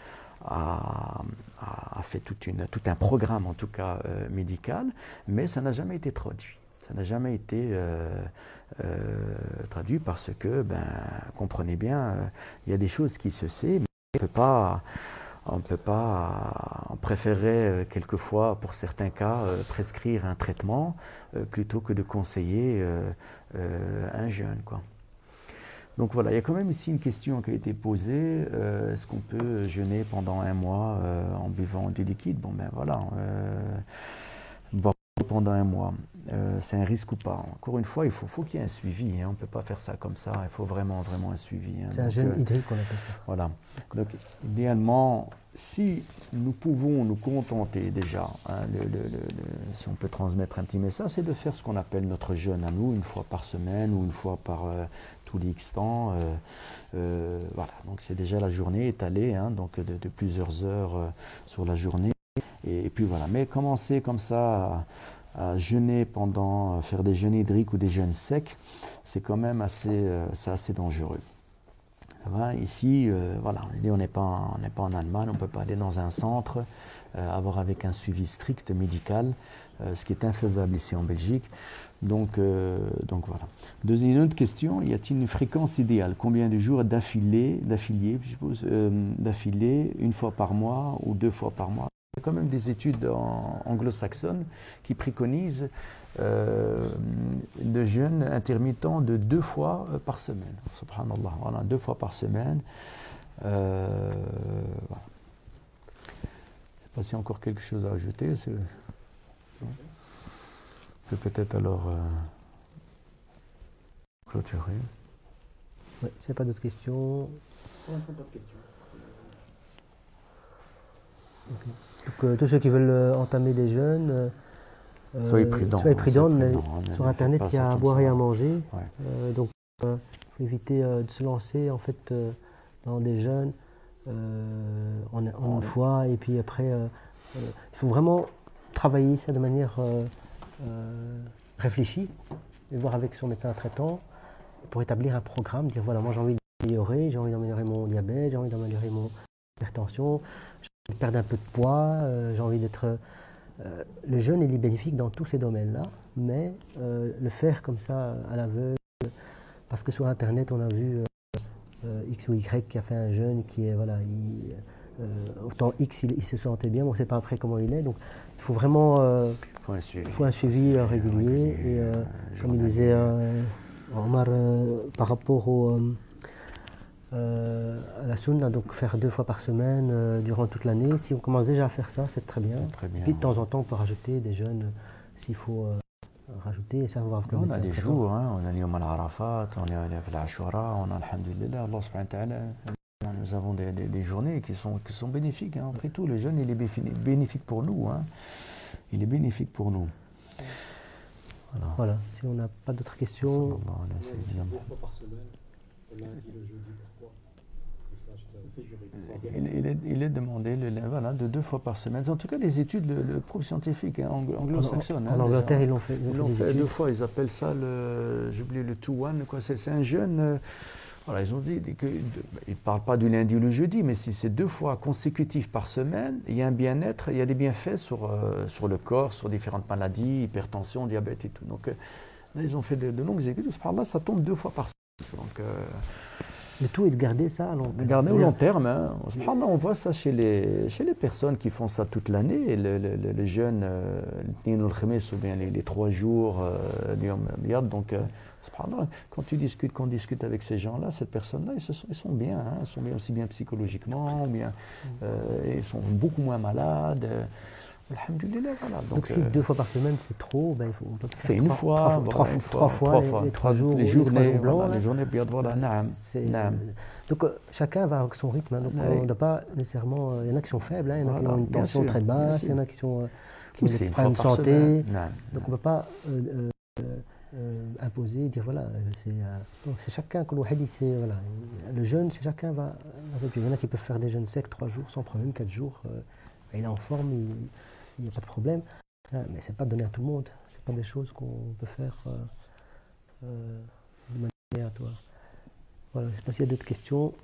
fait 2.02 2.20
tout 2.20 2.80
un 2.86 2.94
programme 2.94 3.46
en 3.46 3.52
tout 3.52 3.66
cas 3.66 4.00
médical, 4.30 4.86
mais 5.26 5.46
ça 5.46 5.60
n'a 5.60 5.72
jamais 5.72 5.96
été 5.96 6.10
traduit. 6.10 6.56
Ça 6.80 6.94
n'a 6.94 7.04
jamais 7.04 7.34
été 7.34 7.70
euh, 7.72 8.08
euh, 8.84 9.34
traduit 9.68 9.98
parce 9.98 10.30
que, 10.38 10.62
ben, 10.62 10.84
comprenez 11.36 11.76
bien, 11.76 11.98
euh, 11.98 12.26
il 12.66 12.70
y 12.70 12.74
a 12.74 12.78
des 12.78 12.88
choses 12.88 13.18
qui 13.18 13.30
se 13.30 13.48
sait, 13.48 13.80
mais 13.80 13.86
on 14.14 14.16
ne 14.16 14.20
peut 14.20 14.32
pas, 14.32 14.82
on 15.46 15.60
peut 15.60 15.76
pas, 15.76 16.86
on 16.90 16.96
préférerait 16.96 17.86
quelquefois, 17.90 18.60
pour 18.60 18.74
certains 18.74 19.10
cas, 19.10 19.40
prescrire 19.68 20.24
un 20.24 20.34
traitement 20.34 20.96
plutôt 21.50 21.80
que 21.80 21.92
de 21.92 22.02
conseiller 22.02 22.84
un 23.54 24.28
jeune, 24.28 24.60
quoi. 24.64 24.80
Donc 25.96 26.14
voilà, 26.14 26.30
il 26.30 26.34
y 26.34 26.38
a 26.38 26.42
quand 26.42 26.54
même 26.54 26.70
ici 26.70 26.90
une 26.90 27.00
question 27.00 27.42
qui 27.42 27.50
a 27.50 27.54
été 27.54 27.72
posée. 27.72 28.42
Est-ce 28.92 29.06
qu'on 29.06 29.16
peut 29.16 29.66
jeûner 29.68 30.04
pendant 30.04 30.40
un 30.40 30.54
mois 30.54 31.00
en 31.40 31.48
buvant 31.48 31.90
du 31.90 32.04
liquide? 32.04 32.38
Bon 32.38 32.52
ben 32.52 32.68
voilà 32.72 33.00
pendant 35.28 35.52
un 35.52 35.64
mois. 35.64 35.94
Euh, 36.32 36.58
c'est 36.60 36.76
un 36.76 36.84
risque 36.84 37.12
ou 37.12 37.16
pas. 37.16 37.44
Encore 37.54 37.78
une 37.78 37.84
fois, 37.84 38.04
il 38.04 38.10
faut, 38.10 38.26
faut 38.26 38.42
qu'il 38.42 38.60
y 38.60 38.62
ait 38.62 38.66
un 38.66 38.68
suivi. 38.68 39.20
Hein. 39.20 39.26
On 39.28 39.30
ne 39.30 39.36
peut 39.36 39.46
pas 39.46 39.62
faire 39.62 39.78
ça 39.78 39.94
comme 39.94 40.16
ça. 40.16 40.32
Il 40.44 40.50
faut 40.50 40.64
vraiment, 40.64 41.00
vraiment 41.00 41.30
un 41.30 41.36
suivi. 41.36 41.72
Hein. 41.82 41.88
C'est 41.90 42.02
un 42.02 42.08
jeûne 42.08 42.32
euh, 42.32 42.40
hydrique 42.40 42.66
qu'on 42.66 42.74
appelle 42.74 42.98
ça. 43.06 43.14
Voilà. 43.26 43.50
Donc, 43.94 44.08
idéalement, 44.44 45.30
si 45.54 46.02
nous 46.32 46.52
pouvons 46.52 47.04
nous 47.04 47.16
contenter 47.16 47.90
déjà, 47.90 48.28
hein, 48.48 48.66
si 49.72 49.88
on 49.88 49.94
peut 49.94 50.08
transmettre 50.08 50.58
un 50.58 50.64
petit 50.64 50.78
message, 50.78 51.10
c'est 51.10 51.24
de 51.24 51.32
faire 51.32 51.54
ce 51.54 51.62
qu'on 51.62 51.76
appelle 51.76 52.06
notre 52.06 52.34
jeûne 52.34 52.64
à 52.64 52.70
nous, 52.70 52.94
une 52.94 53.02
fois 53.02 53.24
par 53.28 53.44
semaine 53.44 53.94
ou 53.94 54.04
une 54.04 54.12
fois 54.12 54.38
par 54.44 54.66
euh, 54.66 54.84
tous 55.24 55.38
les 55.38 55.48
X 55.48 55.72
temps. 55.72 56.14
voilà. 56.92 57.72
Donc, 57.86 58.00
c'est 58.00 58.14
déjà 58.14 58.38
la 58.38 58.50
journée 58.50 58.88
étalée, 58.88 59.38
donc 59.52 59.80
de, 59.80 59.96
de, 59.96 60.08
plusieurs 60.08 60.64
heures 60.64 61.12
sur 61.46 61.64
la 61.64 61.76
journée. 61.76 62.12
Et, 62.66 62.90
puis 62.90 63.04
voilà. 63.04 63.26
Mais 63.28 63.46
commencer 63.46 64.00
comme 64.00 64.18
ça 64.18 64.64
à, 64.64 64.84
jeûner 65.56 66.04
pendant, 66.04 66.82
faire 66.82 67.02
des 67.02 67.14
jeûnes 67.14 67.34
hydriques 67.34 67.72
ou 67.72 67.78
des 67.78 67.88
jeûnes 67.88 68.12
secs, 68.12 68.56
c'est 69.04 69.20
quand 69.20 69.36
même 69.36 69.62
assez, 69.62 69.88
euh, 69.90 70.26
dangereux. 70.76 71.20
Ici, 72.60 73.08
euh, 73.08 73.38
voilà, 73.40 73.62
on 73.84 73.96
n'est 73.96 74.06
pas, 74.06 74.20
en 74.20 74.92
Allemagne, 74.92 75.28
on 75.30 75.32
ne 75.32 75.38
peut 75.38 75.46
pas 75.46 75.62
aller 75.62 75.76
dans 75.76 75.98
un 75.98 76.10
centre, 76.10 76.64
euh, 77.16 77.30
avoir 77.30 77.58
avec 77.58 77.86
un 77.86 77.92
suivi 77.92 78.26
strict 78.26 78.70
médical, 78.70 79.32
ce 79.94 80.04
qui 80.04 80.12
est 80.12 80.24
infaisable 80.24 80.74
ici 80.74 80.96
en 80.96 81.04
Belgique. 81.04 81.48
Donc, 82.02 82.40
donc 83.06 83.28
voilà. 83.28 83.44
Deuxième 83.84 84.10
une 84.10 84.20
autre 84.22 84.34
question, 84.34 84.82
y 84.82 84.92
a-t-il 84.92 85.20
une 85.20 85.28
fréquence 85.28 85.78
idéale? 85.78 86.16
Combien 86.18 86.48
de 86.48 86.58
jours 86.58 86.82
d'affilée, 86.82 87.60
d'affilée, 87.62 88.18
je 88.22 88.28
suppose, 88.30 88.66
d'affilée, 89.18 89.92
une 90.00 90.12
fois 90.12 90.32
par 90.32 90.52
mois 90.52 90.98
ou 91.04 91.14
deux 91.14 91.30
fois 91.30 91.52
par 91.52 91.70
mois? 91.70 91.88
Il 92.18 92.22
y 92.22 92.24
a 92.24 92.24
quand 92.24 92.32
même 92.32 92.48
des 92.48 92.68
études 92.68 93.08
anglo-saxonnes 93.64 94.44
qui 94.82 94.94
préconisent 94.94 95.68
euh, 96.18 96.82
de 97.60 97.84
jeûne 97.84 98.24
intermittent 98.24 99.04
de 99.04 99.16
deux 99.16 99.40
fois 99.40 99.86
par 100.04 100.18
semaine. 100.18 100.56
Subhanallah, 100.74 101.32
voilà, 101.40 101.62
deux 101.62 101.78
fois 101.78 101.96
par 101.96 102.12
semaine. 102.12 102.60
Euh, 103.44 104.12
voilà. 104.88 105.04
Je 106.02 106.26
ne 106.26 106.82
sais 106.82 106.88
pas 106.96 107.02
s'il 107.04 107.12
y 107.12 107.14
a 107.14 107.18
encore 107.20 107.38
quelque 107.38 107.60
chose 107.60 107.86
à 107.86 107.92
ajouter. 107.92 108.34
Je 108.34 108.50
peux 111.10 111.16
peut-être 111.30 111.54
alors 111.54 111.88
euh, 111.88 111.96
clôturer. 114.26 114.72
Oui, 116.02 116.10
s'il 116.18 116.30
n'y 116.30 116.32
a 116.32 116.34
pas 116.34 116.44
d'autres 116.44 116.62
questions. 116.62 117.30
Pour 117.84 117.94
l'instant, 117.94 118.12
pas 118.12 118.24
de 118.24 118.30
questions. 118.30 118.58
Donc, 122.06 122.24
euh, 122.24 122.36
tous 122.36 122.46
ceux 122.46 122.58
qui 122.58 122.68
veulent 122.68 122.90
euh, 122.90 123.14
entamer 123.14 123.52
des 123.52 123.68
jeunes, 123.68 124.10
euh, 124.10 125.28
soyez 125.28 125.46
prudents. 125.46 125.78
Soyez 125.78 125.96
prudents. 125.96 126.30
sur 126.92 127.06
Internet, 127.06 127.42
il 127.52 127.54
y 127.54 127.58
a 127.58 127.70
à 127.70 127.76
boire 127.76 128.00
et 128.00 128.06
à 128.06 128.14
manger. 128.14 128.60
donc, 129.34 129.50
éviter 130.40 130.82
de 130.82 131.10
se 131.10 131.22
lancer 131.22 131.70
en 131.70 131.78
fait 131.78 132.12
dans 132.84 133.00
des 133.00 133.20
jeunes 133.20 133.52
en, 134.06 135.26
une 135.56 135.62
fois. 135.62 136.06
Et 136.08 136.16
puis 136.16 136.38
après, 136.38 136.70
il 137.36 137.40
faut 137.72 137.88
vraiment 137.88 138.26
travailler 138.74 139.16
ça 139.16 139.32
de 139.32 139.38
manière 139.38 139.76
réfléchi 141.58 142.08
et 142.72 142.76
voir 142.76 142.94
avec 142.94 143.14
son 143.14 143.28
médecin 143.28 143.52
traitant 143.52 144.00
pour 144.70 144.82
établir 144.82 145.16
un 145.16 145.20
programme, 145.20 145.68
dire 145.68 145.82
voilà, 145.82 146.00
moi 146.00 146.12
j'ai 146.12 146.20
envie 146.20 146.36
d'améliorer, 146.60 147.10
j'ai 147.10 147.18
envie 147.18 147.32
d'améliorer 147.32 147.64
mon 147.64 147.86
diabète, 147.86 148.32
j'ai 148.32 148.36
envie 148.36 148.50
d'améliorer 148.50 148.90
mon 148.90 149.10
hypertension, 149.56 150.20
perdre 150.98 151.18
un 151.18 151.22
peu 151.22 151.36
de 151.36 151.50
poids, 151.52 152.00
euh, 152.02 152.34
j'ai 152.34 152.42
envie 152.42 152.58
d'être. 152.58 152.98
Euh, 153.64 153.84
le 154.06 154.18
jeûne 154.18 154.42
est 154.42 154.58
bénéfique 154.58 154.96
dans 154.96 155.10
tous 155.10 155.24
ces 155.24 155.38
domaines-là, 155.38 155.82
mais 156.16 156.52
euh, 156.80 157.12
le 157.20 157.30
faire 157.30 157.62
comme 157.62 157.78
ça 157.78 158.16
à 158.30 158.36
l'aveugle, 158.36 158.76
parce 159.68 159.82
que 159.82 159.90
sur 159.90 160.06
Internet 160.06 160.52
on 160.52 160.60
a 160.60 160.68
vu 160.68 161.02
X 162.08 162.28
ou 162.28 162.34
Y 162.34 162.68
qui 162.68 162.78
a 162.78 162.82
fait 162.82 162.94
un 162.94 163.12
jeûne 163.12 163.44
qui 163.44 163.66
est 163.66 163.74
voilà, 163.74 163.98
autant 165.44 165.72
X 165.78 166.04
il, 166.04 166.22
se 166.22 166.36
sentait 166.36 166.68
bien, 166.68 166.82
mais 166.84 166.88
on 166.88 166.92
ne 166.92 166.96
sait 166.96 167.06
pas 167.06 167.16
après 167.16 167.36
comment 167.36 167.58
il 167.58 167.72
est, 167.72 167.82
donc 167.82 167.96
il 168.36 168.42
faut 168.42 168.54
vraiment 168.54 168.96
faut 169.62 169.72
un 169.72 169.80
suivi, 169.80 170.10
faut 170.10 170.24
un 170.24 170.30
suivi 170.30 170.78
régulier, 170.78 171.56
et 171.64 172.40
comme 172.40 172.54
il 172.54 172.60
disait 172.60 172.94
Omar, 173.96 174.26
par 174.96 175.08
rapport 175.08 175.48
au 175.48 175.80
euh, 177.14 177.80
à 178.02 178.06
la 178.06 178.16
sunna, 178.18 178.50
donc 178.50 178.70
faire 178.72 178.98
deux 178.98 179.08
fois 179.08 179.24
par 179.24 179.40
semaine 179.40 179.88
euh, 179.90 180.20
durant 180.20 180.46
toute 180.46 180.64
l'année. 180.64 180.98
Si 180.98 181.14
on 181.14 181.18
commence 181.18 181.46
déjà 181.46 181.64
à 181.64 181.68
faire 181.68 181.88
ça, 181.88 182.06
c'est 182.06 182.26
très 182.26 182.40
bien. 182.40 182.58
Puis 183.04 183.14
de 183.14 183.18
temps 183.18 183.38
en 183.38 183.46
temps, 183.46 183.60
on 183.60 183.64
peut 183.64 183.74
rajouter 183.74 184.20
des 184.20 184.34
jeunes 184.34 184.72
s'il 185.16 185.34
faut 185.34 185.64
euh, 185.64 185.78
rajouter. 186.44 186.84
Et 186.84 186.88
ça, 186.88 187.00
on, 187.02 187.08
va 187.08 187.22
on 187.32 187.50
a 187.50 187.58
des 187.58 187.72
jours, 187.72 188.12
hein, 188.12 188.38
on 188.38 188.46
a 188.46 188.52
Yom 188.52 188.74
al-Arafat, 188.74 189.48
on 189.56 189.66
est 189.66 189.74
à 189.74 189.88
l'Ashura, 190.12 190.76
on 190.76 190.90
a 190.90 190.96
Alhamdulillah, 190.96 191.64
Allah 191.64 191.80
subhanahu 191.80 192.04
wa 192.12 192.18
ta'ala. 192.18 192.36
Nous 193.18 193.34
avons 193.34 193.54
des, 193.54 193.72
des, 193.72 194.02
journées 194.02 194.40
qui 194.42 194.54
sont, 194.54 194.78
qui 194.84 194.92
sont 194.92 195.08
bénéfiques. 195.08 195.56
Hein. 195.56 195.70
Après 195.74 195.88
tout, 195.88 196.06
le 196.06 196.18
jeûne, 196.18 196.38
il 196.38 196.50
est 196.50 196.54
bénéfique 196.54 197.44
pour 197.46 197.62
nous. 197.62 197.88
Hein. 197.88 198.04
Il 198.92 199.02
est 199.02 199.06
bénéfique 199.06 199.52
pour 199.52 199.70
nous. 199.70 199.88
Voilà. 201.52 201.74
voilà. 201.76 201.98
Si 202.12 202.26
on 202.26 202.34
n'a 202.34 202.48
pas 202.66 202.72
d'autres 202.72 202.96
questions. 202.96 203.48
Deux 203.48 204.58
fois 204.66 204.76
par 204.80 204.92
le 208.58 208.64
le 208.64 209.66
jeudi. 209.66 209.78
il, 209.86 210.02
est, 210.02 210.08
demandé 210.08 210.56
voilà, 210.86 211.12
de 211.12 211.26
deux 211.26 211.40
fois 211.40 211.60
par 211.60 211.76
semaine. 211.76 212.04
En 212.08 212.16
tout 212.16 212.28
cas, 212.28 212.38
des 212.38 212.60
études, 212.60 212.86
le, 212.86 213.02
le 213.02 213.20
prof 213.20 213.44
scientifique 213.44 213.98
hein, 213.98 214.10
anglo-saxonne. 214.10 215.08
En, 215.08 215.12
hein, 215.12 215.20
Angleterre, 215.20 215.62
ils 215.62 215.68
l'ont 215.68 215.78
fait. 215.78 215.94
Ils 215.94 216.16
l'ont 216.16 216.26
fait 216.26 216.54
deux 216.54 216.66
fois. 216.66 216.90
Ils 216.90 217.02
appellent 217.02 217.30
ça, 217.30 217.54
j'ai 218.32 218.42
oublié 218.42 218.62
le 218.62 218.74
two 218.74 219.04
one. 219.04 219.24
C'est 219.40 219.70
un 219.70 219.82
jeune. 219.82 220.20
Euh, 220.20 220.38
voilà, 221.06 221.22
ils 221.22 221.34
ont 221.34 221.38
dit 221.38 221.62
qu'ils 221.78 222.02
ne 222.48 222.54
parlent 222.54 222.84
pas 222.84 222.98
du 222.98 223.08
lundi 223.08 223.34
ou 223.34 223.40
le 223.40 223.48
jeudi, 223.50 223.82
mais 223.82 223.94
si 223.94 224.12
c'est 224.12 224.28
deux 224.28 224.46
fois 224.46 224.76
consécutif 224.76 225.50
par 225.50 225.66
semaine, 225.66 226.20
il 226.28 226.34
y 226.34 226.42
a 226.42 226.46
un 226.46 226.52
bien-être, 226.52 227.08
il 227.08 227.16
y 227.16 227.22
a 227.22 227.26
des 227.26 227.34
bienfaits 227.34 227.76
sur, 227.76 228.04
euh, 228.04 228.46
sur 228.46 228.68
le 228.68 228.76
corps, 228.76 229.14
sur 229.14 229.30
différentes 229.30 229.66
maladies, 229.70 230.24
hypertension, 230.24 230.86
diabète 230.86 231.24
et 231.24 231.30
tout. 231.30 231.46
Donc 231.46 231.68
euh, 231.68 231.72
là, 232.34 232.42
ils 232.42 232.54
ont 232.54 232.60
fait 232.60 232.76
de, 232.76 233.02
longues 233.02 233.26
études. 233.26 233.48
Là, 233.74 233.84
ça 233.86 234.00
tombe 234.00 234.22
deux 234.22 234.34
fois 234.34 234.50
par 234.50 234.66
semaine. 234.66 235.22
Donc, 235.24 235.46
le 236.60 236.68
tout 236.68 236.86
est 236.86 236.90
de 236.90 236.96
garder 236.96 237.28
ça 237.28 237.52
à 237.52 237.54
long 237.54 237.70
terme. 237.70 237.88
Garder 237.88 238.10
au 238.10 238.18
long 238.18 238.32
terme. 238.32 238.66
Hein. 238.66 238.96
On 239.26 239.56
voit 239.56 239.74
ça 239.74 239.92
chez 239.92 240.12
les, 240.12 240.68
chez 240.68 240.84
les 240.84 240.94
personnes 240.94 241.36
qui 241.36 241.50
font 241.50 241.68
ça 241.68 241.84
toute 241.84 242.08
l'année. 242.08 242.56
Le, 242.56 242.78
le, 242.78 242.96
le, 242.96 243.26
jeûne, 243.26 243.60
euh, 243.62 244.00
ou 244.46 245.16
bien 245.16 245.36
les, 245.36 245.50
les, 245.50 245.62
trois 245.62 245.90
jours, 245.90 246.42
euh, 246.42 246.96
donc, 247.62 247.92
euh, 247.92 248.00
quand 249.10 249.22
tu 249.26 249.36
discutes, 249.36 249.72
quand 249.72 249.84
on 249.84 249.88
discute 249.88 250.24
avec 250.24 250.42
ces 250.42 250.58
gens-là, 250.58 250.90
ces 250.90 251.04
personnes-là, 251.04 251.52
ils, 251.56 251.74
ils, 251.88 251.94
sont 251.94 252.12
bien, 252.12 252.38
hein. 252.38 252.58
ils 252.60 252.66
sont 252.66 252.80
bien 252.80 252.94
aussi 252.96 253.12
bien 253.12 253.26
psychologiquement, 253.26 254.26
bien, 254.26 254.52
euh, 255.02 255.54
ils 255.56 255.64
sont 255.64 255.80
beaucoup 255.80 256.22
moins 256.22 256.38
malades. 256.38 257.06
Donc, 258.90 259.06
si 259.06 259.18
euh, 259.20 259.30
deux 259.30 259.40
fois 259.40 259.54
par 259.54 259.66
semaine 259.66 259.94
c'est 259.96 260.16
trop, 260.18 260.54
ben, 260.54 260.70
on 260.84 260.96
peut 260.96 261.08
faire 261.16 261.36
une, 261.36 261.48
fois, 261.48 262.02
trois, 262.10 262.26
trois, 262.50 262.68
fois, 262.68 263.22
les, 263.24 263.30
trois 263.30 263.54
jours, 263.54 263.74
les 263.76 263.86
journées, 263.86 264.32
blancs. 264.32 264.70
Les 264.72 264.80
journées 264.80 265.06
voilà, 265.30 265.54
Donc 267.08 267.24
euh, 267.24 267.38
chacun 267.50 267.86
va 267.86 268.00
avec 268.00 268.14
son 268.14 268.28
rythme. 268.28 268.56
Hein. 268.56 268.60
donc 268.60 268.72
on 268.76 269.02
ne 269.02 269.06
doit 269.06 269.16
pas 269.16 269.40
nécessairement. 269.56 270.12
Euh, 270.12 270.24
il 270.24 270.30
y 270.30 270.34
en 270.34 270.36
a 270.36 270.42
qui 270.42 270.50
sont 270.50 270.60
faibles, 270.60 270.90
hein. 270.90 270.98
il 270.98 271.06
y 271.06 271.08
en 271.08 271.16
a 271.16 271.20
qui 271.20 271.26
ont 271.26 271.38
une 271.38 271.48
tension 271.48 271.84
très 271.84 272.00
basse, 272.00 272.42
il 272.42 272.50
y 272.50 272.52
en 272.52 272.58
a 272.58 272.66
qui 272.66 272.76
sont 272.76 273.08
qui 273.54 273.64
ont 273.64 273.66
des 273.66 273.88
problèmes 273.88 274.12
de 274.12 274.18
santé. 274.18 274.84
Donc 275.32 275.48
on 275.48 275.52
ne 275.52 275.56
peut 275.56 275.62
pas 275.62 275.86
imposer, 277.80 278.28
dire 278.28 278.42
voilà, 278.44 278.64
c'est 279.76 279.90
chacun 279.90 280.24
que 280.24 280.36
c'est 280.66 280.92
voilà, 280.92 281.14
le 281.74 281.82
jeûne, 281.82 282.10
c'est 282.10 282.22
chacun 282.22 282.52
va. 282.52 282.74
Il 283.34 283.42
y 283.42 283.48
en 283.48 283.52
a 283.52 283.56
qui 283.56 283.66
peuvent 283.66 283.80
faire 283.80 283.98
des 283.98 284.10
jeûnes 284.10 284.26
secs 284.26 284.50
trois 284.50 284.68
jours 284.68 284.90
sans 284.90 285.02
problème, 285.02 285.32
quatre 285.32 285.48
jours. 285.48 285.80
il 286.52 286.64
est 286.64 286.66
en 286.66 286.76
forme, 286.76 287.12
il, 287.14 287.48
il 287.98 288.04
n'y 288.04 288.08
a 288.08 288.12
pas 288.12 288.20
de 288.20 288.26
problème. 288.26 288.62
Hein, 289.12 289.24
mais 289.30 289.40
ce 289.40 289.48
n'est 289.48 289.56
pas 289.56 289.64
donné 289.64 289.84
à 289.84 289.88
tout 289.88 290.00
le 290.00 290.06
monde. 290.06 290.28
Ce 290.48 290.56
n'est 290.56 290.64
pas 290.64 290.72
des 290.72 290.82
choses 290.82 291.12
qu'on 291.12 291.54
peut 291.58 291.66
faire 291.66 291.96
euh, 292.06 292.24
euh, 293.24 293.62
de 294.10 294.14
manière 294.14 294.30
aléatoire. 294.54 295.02
Voilà, 295.92 296.08
je 296.08 296.12
ne 296.12 296.18
sais 296.18 296.24
pas 296.24 296.32
s'il 296.32 296.44
y 296.44 296.48
a 296.48 296.50
d'autres 296.50 296.66
questions. 296.66 297.14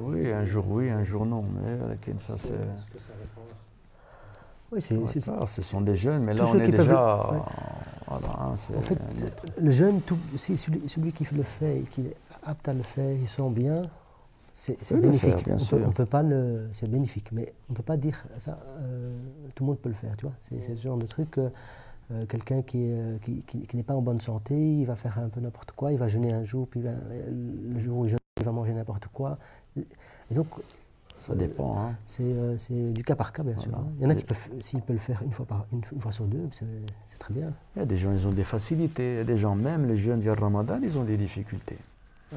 Oui, 0.00 0.30
un 0.30 0.44
jour 0.44 0.64
oui, 0.68 0.90
un 0.90 1.04
jour 1.04 1.26
non. 1.26 1.44
Mais 1.62 1.78
ça, 2.18 2.34
c'est. 2.38 2.54
Oui, 4.72 4.82
c'est, 4.82 5.20
ce 5.20 5.62
sont 5.62 5.80
des 5.80 5.94
jeunes, 5.94 6.24
mais 6.24 6.34
là, 6.34 6.44
on 6.46 6.58
est 6.58 6.68
déjà. 6.68 7.30
Voilà, 8.08 8.26
hein, 8.38 8.54
en 8.54 8.56
fait, 8.56 8.98
le 9.60 9.70
jeune, 9.70 10.00
tout, 10.00 10.18
si 10.36 10.56
celui, 10.56 11.12
qui 11.12 11.26
le 11.34 11.42
fait 11.42 11.78
et 11.78 11.82
qui 11.82 12.02
est 12.02 12.16
apte 12.44 12.68
à 12.68 12.72
le 12.72 12.82
faire, 12.82 13.12
il 13.12 13.28
sent 13.28 13.50
bien, 13.50 13.82
c'est, 14.52 14.76
bénéfique. 14.92 15.44
bien 15.44 15.54
on 15.54 15.58
sûr. 15.58 15.78
Peut, 15.78 15.90
peut 15.90 16.06
pas 16.06 16.22
le, 16.22 16.68
c'est 16.72 16.90
bénéfique, 16.90 17.30
mais 17.32 17.52
on 17.68 17.72
ne 17.72 17.76
peut 17.76 17.82
pas 17.82 17.96
dire 17.96 18.24
ça. 18.38 18.58
Euh, 18.78 19.16
tout 19.54 19.64
le 19.64 19.68
monde 19.68 19.78
peut 19.78 19.88
le 19.88 19.94
faire, 19.94 20.16
tu 20.16 20.26
vois. 20.26 20.34
C'est, 20.40 20.60
ce 20.60 20.74
genre 20.80 20.98
de 20.98 21.06
truc. 21.06 21.38
Euh, 21.38 22.24
quelqu'un 22.28 22.62
qui, 22.62 22.88
qui, 23.20 23.42
qui, 23.42 23.76
n'est 23.76 23.82
pas 23.82 23.94
en 23.94 24.00
bonne 24.00 24.20
santé, 24.20 24.54
il 24.54 24.84
va 24.84 24.94
faire 24.94 25.18
un 25.18 25.28
peu 25.28 25.40
n'importe 25.40 25.72
quoi, 25.72 25.90
il 25.90 25.98
va 25.98 26.06
jeûner 26.06 26.32
un 26.32 26.44
jour, 26.44 26.68
puis 26.68 26.80
le 26.80 27.80
jour 27.80 27.98
où 27.98 28.04
il 28.04 28.10
jeûne, 28.10 28.18
il 28.38 28.44
va 28.44 28.52
manger 28.52 28.72
n'importe 28.74 29.08
quoi. 29.12 29.38
Et 30.30 30.34
donc, 30.34 30.48
ça 31.18 31.34
dépend. 31.34 31.78
Hein. 31.78 31.94
Euh, 32.20 32.54
c'est 32.58 32.92
du 32.92 33.02
cas 33.02 33.16
par 33.16 33.32
cas, 33.32 33.42
bien 33.42 33.58
sûr. 33.58 33.74
Hein. 33.74 33.86
Il 33.98 34.04
y 34.04 34.06
en 34.06 34.10
a 34.10 34.14
qui 34.14 34.24
peuvent, 34.24 34.48
s'ils 34.60 34.82
peuvent 34.82 34.96
le 34.96 35.00
faire 35.00 35.22
une 35.24 35.32
fois, 35.32 35.46
par, 35.46 35.66
une, 35.72 35.82
fois 36.00 36.12
sur 36.12 36.24
deux, 36.24 36.48
c'est 36.52 37.18
très 37.18 37.34
bien. 37.34 37.52
Il 37.74 37.80
y 37.80 37.82
a 37.82 37.86
des 37.86 37.96
gens, 37.96 38.12
ils 38.12 38.26
ont 38.26 38.32
des 38.32 38.44
facilités. 38.44 39.14
Il 39.14 39.16
y 39.16 39.20
a 39.20 39.24
des 39.24 39.38
gens, 39.38 39.54
même 39.54 39.86
les 39.86 39.96
jeunes 39.96 40.20
du 40.20 40.30
Ramadan, 40.30 40.78
ils 40.82 40.98
ont 40.98 41.04
des 41.04 41.16
difficultés. 41.16 41.78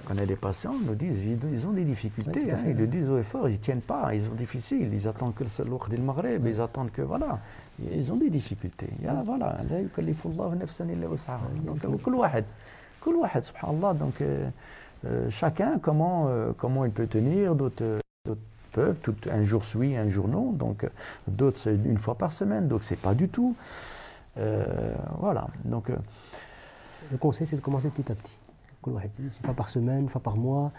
Quand 0.06 0.14
on 0.14 0.18
a 0.20 0.26
des 0.26 0.36
patients, 0.36 0.76
ils 0.80 0.86
nous 0.86 0.96
disent 0.96 1.26
ils 1.26 1.68
ont 1.68 1.72
des 1.72 1.84
difficultés. 1.84 2.54
Hein. 2.54 2.60
ils 2.68 2.76
le 2.76 2.86
disent 2.86 3.10
au 3.10 3.18
effort, 3.18 3.50
ils 3.50 3.54
ne 3.54 3.58
tiennent 3.58 3.82
pas, 3.82 4.14
ils 4.14 4.22
sont 4.22 4.36
difficiles. 4.36 4.94
Ils 4.94 5.08
attendent 5.08 5.34
que 5.34 5.44
le 5.44 5.70
Lourd 5.70 5.88
del 5.90 6.02
Maghreb, 6.02 6.46
ils 6.46 6.62
attendent 6.62 6.92
que. 6.92 7.02
Voilà. 7.02 7.40
Ils 7.82 8.12
ont 8.12 8.18
des 8.18 8.30
difficultés. 8.30 8.90
Il 9.00 9.06
y 9.06 9.08
a, 9.08 9.24
voilà. 9.24 9.58
Donc, 11.66 11.90
Donc, 13.94 14.22
euh, 14.22 14.50
euh, 15.06 15.30
chacun, 15.30 15.80
comment, 15.80 16.28
euh, 16.28 16.52
comment 16.58 16.86
il 16.86 16.92
peut 16.92 17.08
tenir, 17.08 17.56
d'autres 17.56 18.00
peuvent, 18.72 19.00
tout, 19.00 19.16
un 19.32 19.44
jour 19.44 19.64
oui, 19.76 19.96
un 19.98 20.10
jour 20.10 20.28
non, 20.28 20.52
donc 20.52 20.88
d'autres 21.28 21.58
c'est 21.58 21.74
une 21.74 21.98
fois 21.98 22.16
par 22.16 22.32
semaine, 22.32 22.68
donc 22.68 22.84
c'est 22.84 23.00
pas 23.00 23.16
du 23.16 23.30
tout. 23.30 23.56
Euh, 24.38 24.94
voilà, 25.20 25.48
donc... 25.66 25.92
Le 27.12 27.18
conseil, 27.18 27.48
c'est 27.48 27.56
de 27.56 27.62
commencer 27.62 27.90
petit 27.90 28.12
à 28.12 28.16
petit. 28.16 28.38
Une 28.86 29.30
fois 29.44 29.56
par 29.56 29.70
semaine, 29.70 30.02
une 30.02 30.10
fois 30.10 30.22
par 30.22 30.36
mois, 30.36 30.72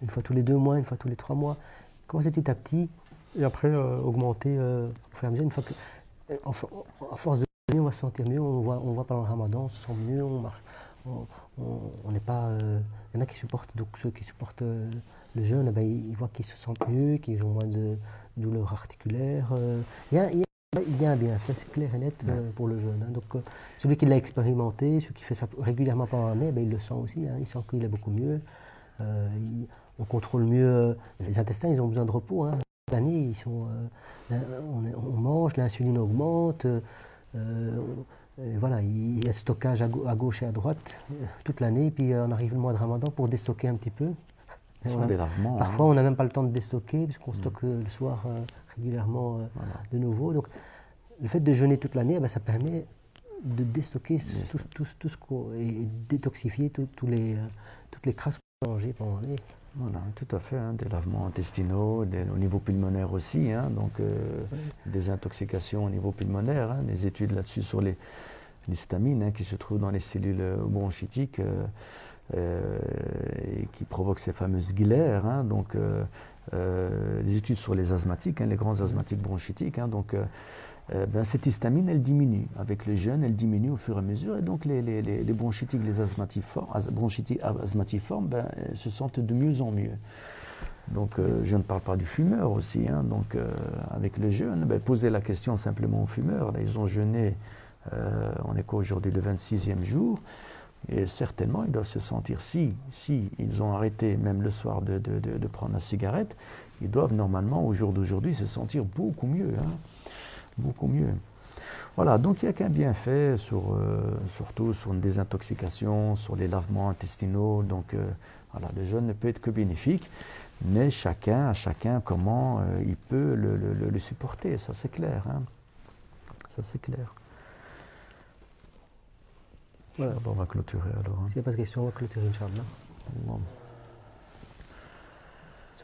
une 0.00 0.08
fois 0.08 0.22
tous 0.22 0.32
les 0.32 0.42
deux 0.42 0.56
mois, 0.56 0.78
une 0.78 0.84
fois 0.84 0.96
tous 0.96 1.08
les 1.08 1.16
trois 1.16 1.36
mois. 1.36 1.58
Commencer 2.06 2.30
petit 2.30 2.50
à 2.50 2.54
petit 2.54 2.88
et 3.38 3.44
après 3.44 3.74
augmenter 3.74 4.58
au 4.58 4.88
fur 5.12 5.24
et 5.24 5.26
à 5.26 5.30
mesure. 5.30 5.44
Une 5.44 5.50
fois 5.50 5.62
que, 5.62 6.34
en, 6.44 6.52
force 6.52 7.40
de 7.40 7.46
on 7.74 7.82
va 7.82 7.92
se 7.92 7.98
sentir 7.98 8.26
mieux, 8.26 8.40
on 8.40 8.60
voit, 8.60 8.80
on 8.82 8.92
voit 8.92 9.04
pendant 9.04 9.22
le 9.22 9.28
ramadan, 9.28 9.64
on 9.64 9.68
se 9.68 9.84
sent 9.84 9.92
mieux, 10.06 10.22
on 10.22 10.40
marche 10.40 10.62
on 11.06 12.10
n'est 12.10 12.20
pas. 12.20 12.50
Il 12.58 12.64
euh, 12.64 12.80
y 13.14 13.18
en 13.18 13.20
a 13.20 13.26
qui 13.26 13.36
supportent, 13.36 13.76
donc 13.76 13.88
ceux 14.00 14.10
qui 14.10 14.24
supportent 14.24 14.62
euh, 14.62 14.90
le 15.34 15.44
jeûne, 15.44 15.66
eh 15.68 15.72
ben, 15.72 15.82
ils, 15.82 16.14
voient 16.16 16.30
qu'ils 16.32 16.44
se 16.44 16.56
sentent 16.56 16.88
mieux, 16.88 17.18
qu'ils 17.18 17.42
ont 17.44 17.50
moins 17.50 17.66
de 17.66 17.96
douleurs 18.36 18.72
articulaires. 18.72 19.50
Euh. 19.52 19.80
Il 20.12 20.18
y, 21.00 21.06
a, 21.06 21.12
un 21.12 21.16
bienfait, 21.16 21.54
c'est 21.54 21.70
clair 21.70 21.94
et 21.94 21.98
net 21.98 22.26
pour 22.56 22.66
le 22.66 22.80
jeûne. 22.80 23.04
Hein. 23.06 23.12
Donc 23.12 23.42
celui 23.78 23.96
qui 23.96 24.06
l'a 24.06 24.16
expérimenté, 24.16 24.98
celui 24.98 25.14
qui 25.14 25.22
fait 25.22 25.36
ça 25.36 25.46
régulièrement 25.58 26.06
pendant 26.06 26.28
l'année, 26.28 26.50
ben, 26.50 26.64
il 26.64 26.70
le 26.70 26.78
sent 26.78 26.94
aussi. 26.94 27.28
Hein. 27.28 27.36
il 27.38 27.46
sent 27.46 27.60
qu'il 27.70 27.84
est 27.84 27.88
beaucoup 27.88 28.10
mieux. 28.10 28.40
on 29.00 30.04
contrôle 30.04 30.44
mieux. 30.44 30.98
les 31.20 31.38
intestins, 31.38 31.68
ils 31.68 31.80
ont 31.80 31.88
besoin 31.88 32.04
de 32.04 32.10
repos. 32.10 32.44
Hein. 32.44 32.58
L'année, 32.90 33.20
ils 33.20 33.36
sont, 33.36 33.68
on, 34.30 35.20
mange, 35.20 35.56
l'insuline 35.56 35.98
augmente 35.98 36.66
voilà, 38.36 38.80
il 38.82 39.24
y 39.24 39.28
a 39.28 39.32
stockage 39.32 39.82
à, 39.82 39.88
gauche 39.88 40.42
et 40.42 40.46
à 40.46 40.52
droite 40.52 41.00
euh, 41.12 41.24
toute 41.44 41.60
l'année, 41.60 41.90
puis 41.90 42.12
euh, 42.12 42.26
on 42.26 42.32
arrive 42.32 42.52
le 42.52 42.58
mois 42.58 42.72
de 42.72 42.78
Ramadan 42.78 43.10
pour 43.10 43.28
déstocker 43.28 43.68
un 43.68 43.76
petit 43.76 43.90
peu. 43.90 44.10
parfois, 45.58 45.86
on 45.86 45.94
n'a 45.94 46.02
même 46.02 46.16
pas 46.16 46.24
le 46.24 46.30
temps 46.30 46.42
de 46.42 46.50
déstocker, 46.50 47.04
puisqu'on 47.04 47.30
mm. 47.30 47.34
stocke 47.34 47.64
euh, 47.64 47.82
le 47.82 47.88
soir 47.88 48.26
régulièrement 48.76 49.38
de 49.92 49.98
nouveau. 49.98 50.32
Donc, 50.32 50.48
le 51.22 51.28
fait 51.28 51.40
de 51.40 51.52
jeûner 51.52 51.78
toute 51.78 51.94
l'année, 51.94 52.18
eh 52.20 52.28
ça 52.28 52.40
permet 52.40 52.86
de 53.44 53.62
déstocker 53.62 54.18
tout, 54.50 54.58
tout, 54.74 54.86
tout, 54.98 55.08
ce 55.08 55.16
qu'on 55.16 55.52
et 55.54 55.86
détoxifier 56.08 56.70
tous 56.70 57.06
les, 57.06 57.36
toutes 57.90 58.06
les 58.06 58.14
crasses 58.14 58.38
qu'on 58.38 58.70
a 58.70 58.74
mangées 58.74 58.92
pendant 58.92 59.20
l'année. 59.20 59.36
Voilà, 59.76 60.00
tout 60.14 60.36
à 60.36 60.38
fait, 60.38 60.56
hein, 60.56 60.72
des 60.72 60.88
lavements 60.88 61.26
intestinaux, 61.26 62.04
au 62.04 62.38
niveau 62.38 62.60
pulmonaire 62.60 63.12
aussi, 63.12 63.50
hein, 63.50 63.68
donc 63.70 64.00
des 64.86 65.10
intoxications 65.10 65.84
au 65.84 65.90
niveau 65.90 66.12
pulmonaire, 66.12 66.70
hein, 66.70 66.78
des 66.84 67.06
études 67.06 67.32
là-dessus 67.32 67.62
sur 67.62 67.80
les, 67.80 67.96
l'histamine 68.68 69.32
qui 69.32 69.42
se 69.42 69.56
trouve 69.56 69.80
dans 69.80 69.90
les 69.90 69.98
cellules 69.98 70.56
bronchitiques 70.68 71.40
et 72.32 73.66
qui 73.72 73.84
provoque 73.84 74.20
ces 74.20 74.32
fameuses 74.32 74.74
glaires. 74.74 75.42
donc, 75.42 75.76
des 76.52 77.36
études 77.36 77.56
sur 77.56 77.74
les 77.74 77.92
asthmatiques, 77.92 78.40
les 78.40 78.56
grands 78.56 78.80
asthmatiques 78.80 79.22
bronchitiques. 79.22 79.80
donc, 79.80 80.14
euh, 80.92 81.06
ben, 81.06 81.24
cette 81.24 81.46
histamine, 81.46 81.88
elle 81.88 82.02
diminue. 82.02 82.46
Avec 82.58 82.84
les 82.84 82.96
jeunes, 82.96 83.24
elle 83.24 83.34
diminue 83.34 83.70
au 83.70 83.76
fur 83.76 83.96
et 83.96 84.00
à 84.00 84.02
mesure. 84.02 84.36
Et 84.36 84.42
donc, 84.42 84.64
les, 84.64 84.82
les, 84.82 85.02
les 85.02 85.32
bronchitiques, 85.32 85.80
les 85.84 86.00
asthmatiformes, 86.00 86.68
bronchitiques 86.92 87.40
asthmatiformes 87.42 88.28
ben, 88.28 88.46
se 88.74 88.90
sentent 88.90 89.20
de 89.20 89.34
mieux 89.34 89.62
en 89.62 89.70
mieux. 89.70 89.96
Donc, 90.88 91.18
euh, 91.18 91.40
je 91.44 91.56
ne 91.56 91.62
parle 91.62 91.80
pas 91.80 91.96
du 91.96 92.04
fumeur 92.04 92.52
aussi. 92.52 92.86
Hein. 92.86 93.02
donc, 93.04 93.34
euh, 93.34 93.48
avec 93.90 94.18
les 94.18 94.30
jeunes, 94.30 94.66
ben, 94.66 94.78
posez 94.78 95.08
la 95.08 95.22
question 95.22 95.56
simplement 95.56 96.02
aux 96.02 96.06
fumeurs. 96.06 96.52
Ils 96.60 96.78
ont 96.78 96.86
jeûné, 96.86 97.36
on 98.46 98.56
est 98.56 98.62
quoi 98.62 98.80
aujourd'hui, 98.80 99.12
le 99.12 99.20
26e 99.20 99.84
jour. 99.84 100.18
Et 100.88 101.06
certainement, 101.06 101.64
ils 101.64 101.72
doivent 101.72 101.86
se 101.86 101.98
sentir, 101.98 102.42
si, 102.42 102.74
si 102.90 103.30
ils 103.38 103.62
ont 103.62 103.72
arrêté, 103.72 104.18
même 104.18 104.42
le 104.42 104.50
soir, 104.50 104.82
de, 104.82 104.98
prendre 105.48 105.72
la 105.72 105.80
cigarette, 105.80 106.36
ils 106.82 106.90
doivent 106.90 107.14
normalement, 107.14 107.66
au 107.66 107.72
jour 107.72 107.92
d'aujourd'hui, 107.92 108.34
se 108.34 108.44
sentir 108.44 108.84
beaucoup 108.84 109.26
mieux. 109.26 109.52
Hein 109.58 109.70
beaucoup 110.58 110.86
mieux. 110.86 111.14
Voilà, 111.96 112.18
donc 112.18 112.42
il 112.42 112.46
n'y 112.46 112.50
a 112.50 112.52
qu'un 112.52 112.68
bienfait, 112.68 113.36
sur, 113.36 113.74
euh, 113.74 114.00
surtout 114.28 114.72
sur 114.72 114.92
une 114.92 115.00
désintoxication, 115.00 116.16
sur 116.16 116.34
les 116.34 116.48
lavements 116.48 116.90
intestinaux. 116.90 117.62
Donc 117.62 117.94
euh, 117.94 118.04
voilà, 118.52 118.68
le 118.76 118.84
jeûne 118.84 119.06
ne 119.06 119.12
peut 119.12 119.28
être 119.28 119.40
que 119.40 119.50
bénéfique, 119.50 120.10
mais 120.64 120.90
chacun, 120.90 121.48
à 121.48 121.54
chacun, 121.54 122.00
comment 122.00 122.58
euh, 122.58 122.82
il 122.84 122.96
peut 122.96 123.34
le, 123.34 123.56
le, 123.56 123.90
le, 123.90 123.98
supporter, 124.00 124.58
ça 124.58 124.74
c'est 124.74 124.90
clair. 124.90 125.22
Hein. 125.28 125.42
Ça 126.48 126.62
c'est 126.62 126.80
clair. 126.80 127.14
Voilà. 129.96 130.14
on 130.26 130.32
va 130.32 130.46
clôturer 130.46 130.90
alors. 130.90 131.20
Hein. 131.20 131.26
S'il 131.26 131.36
n'y 131.36 131.40
a 131.40 131.44
pas 131.44 131.52
de 131.52 131.56
questions, 131.56 131.82
on 131.82 131.86
va 131.86 131.92
clôturer, 131.92 132.26
Inch'Allah. 132.26 132.64
Bon. 133.24 133.38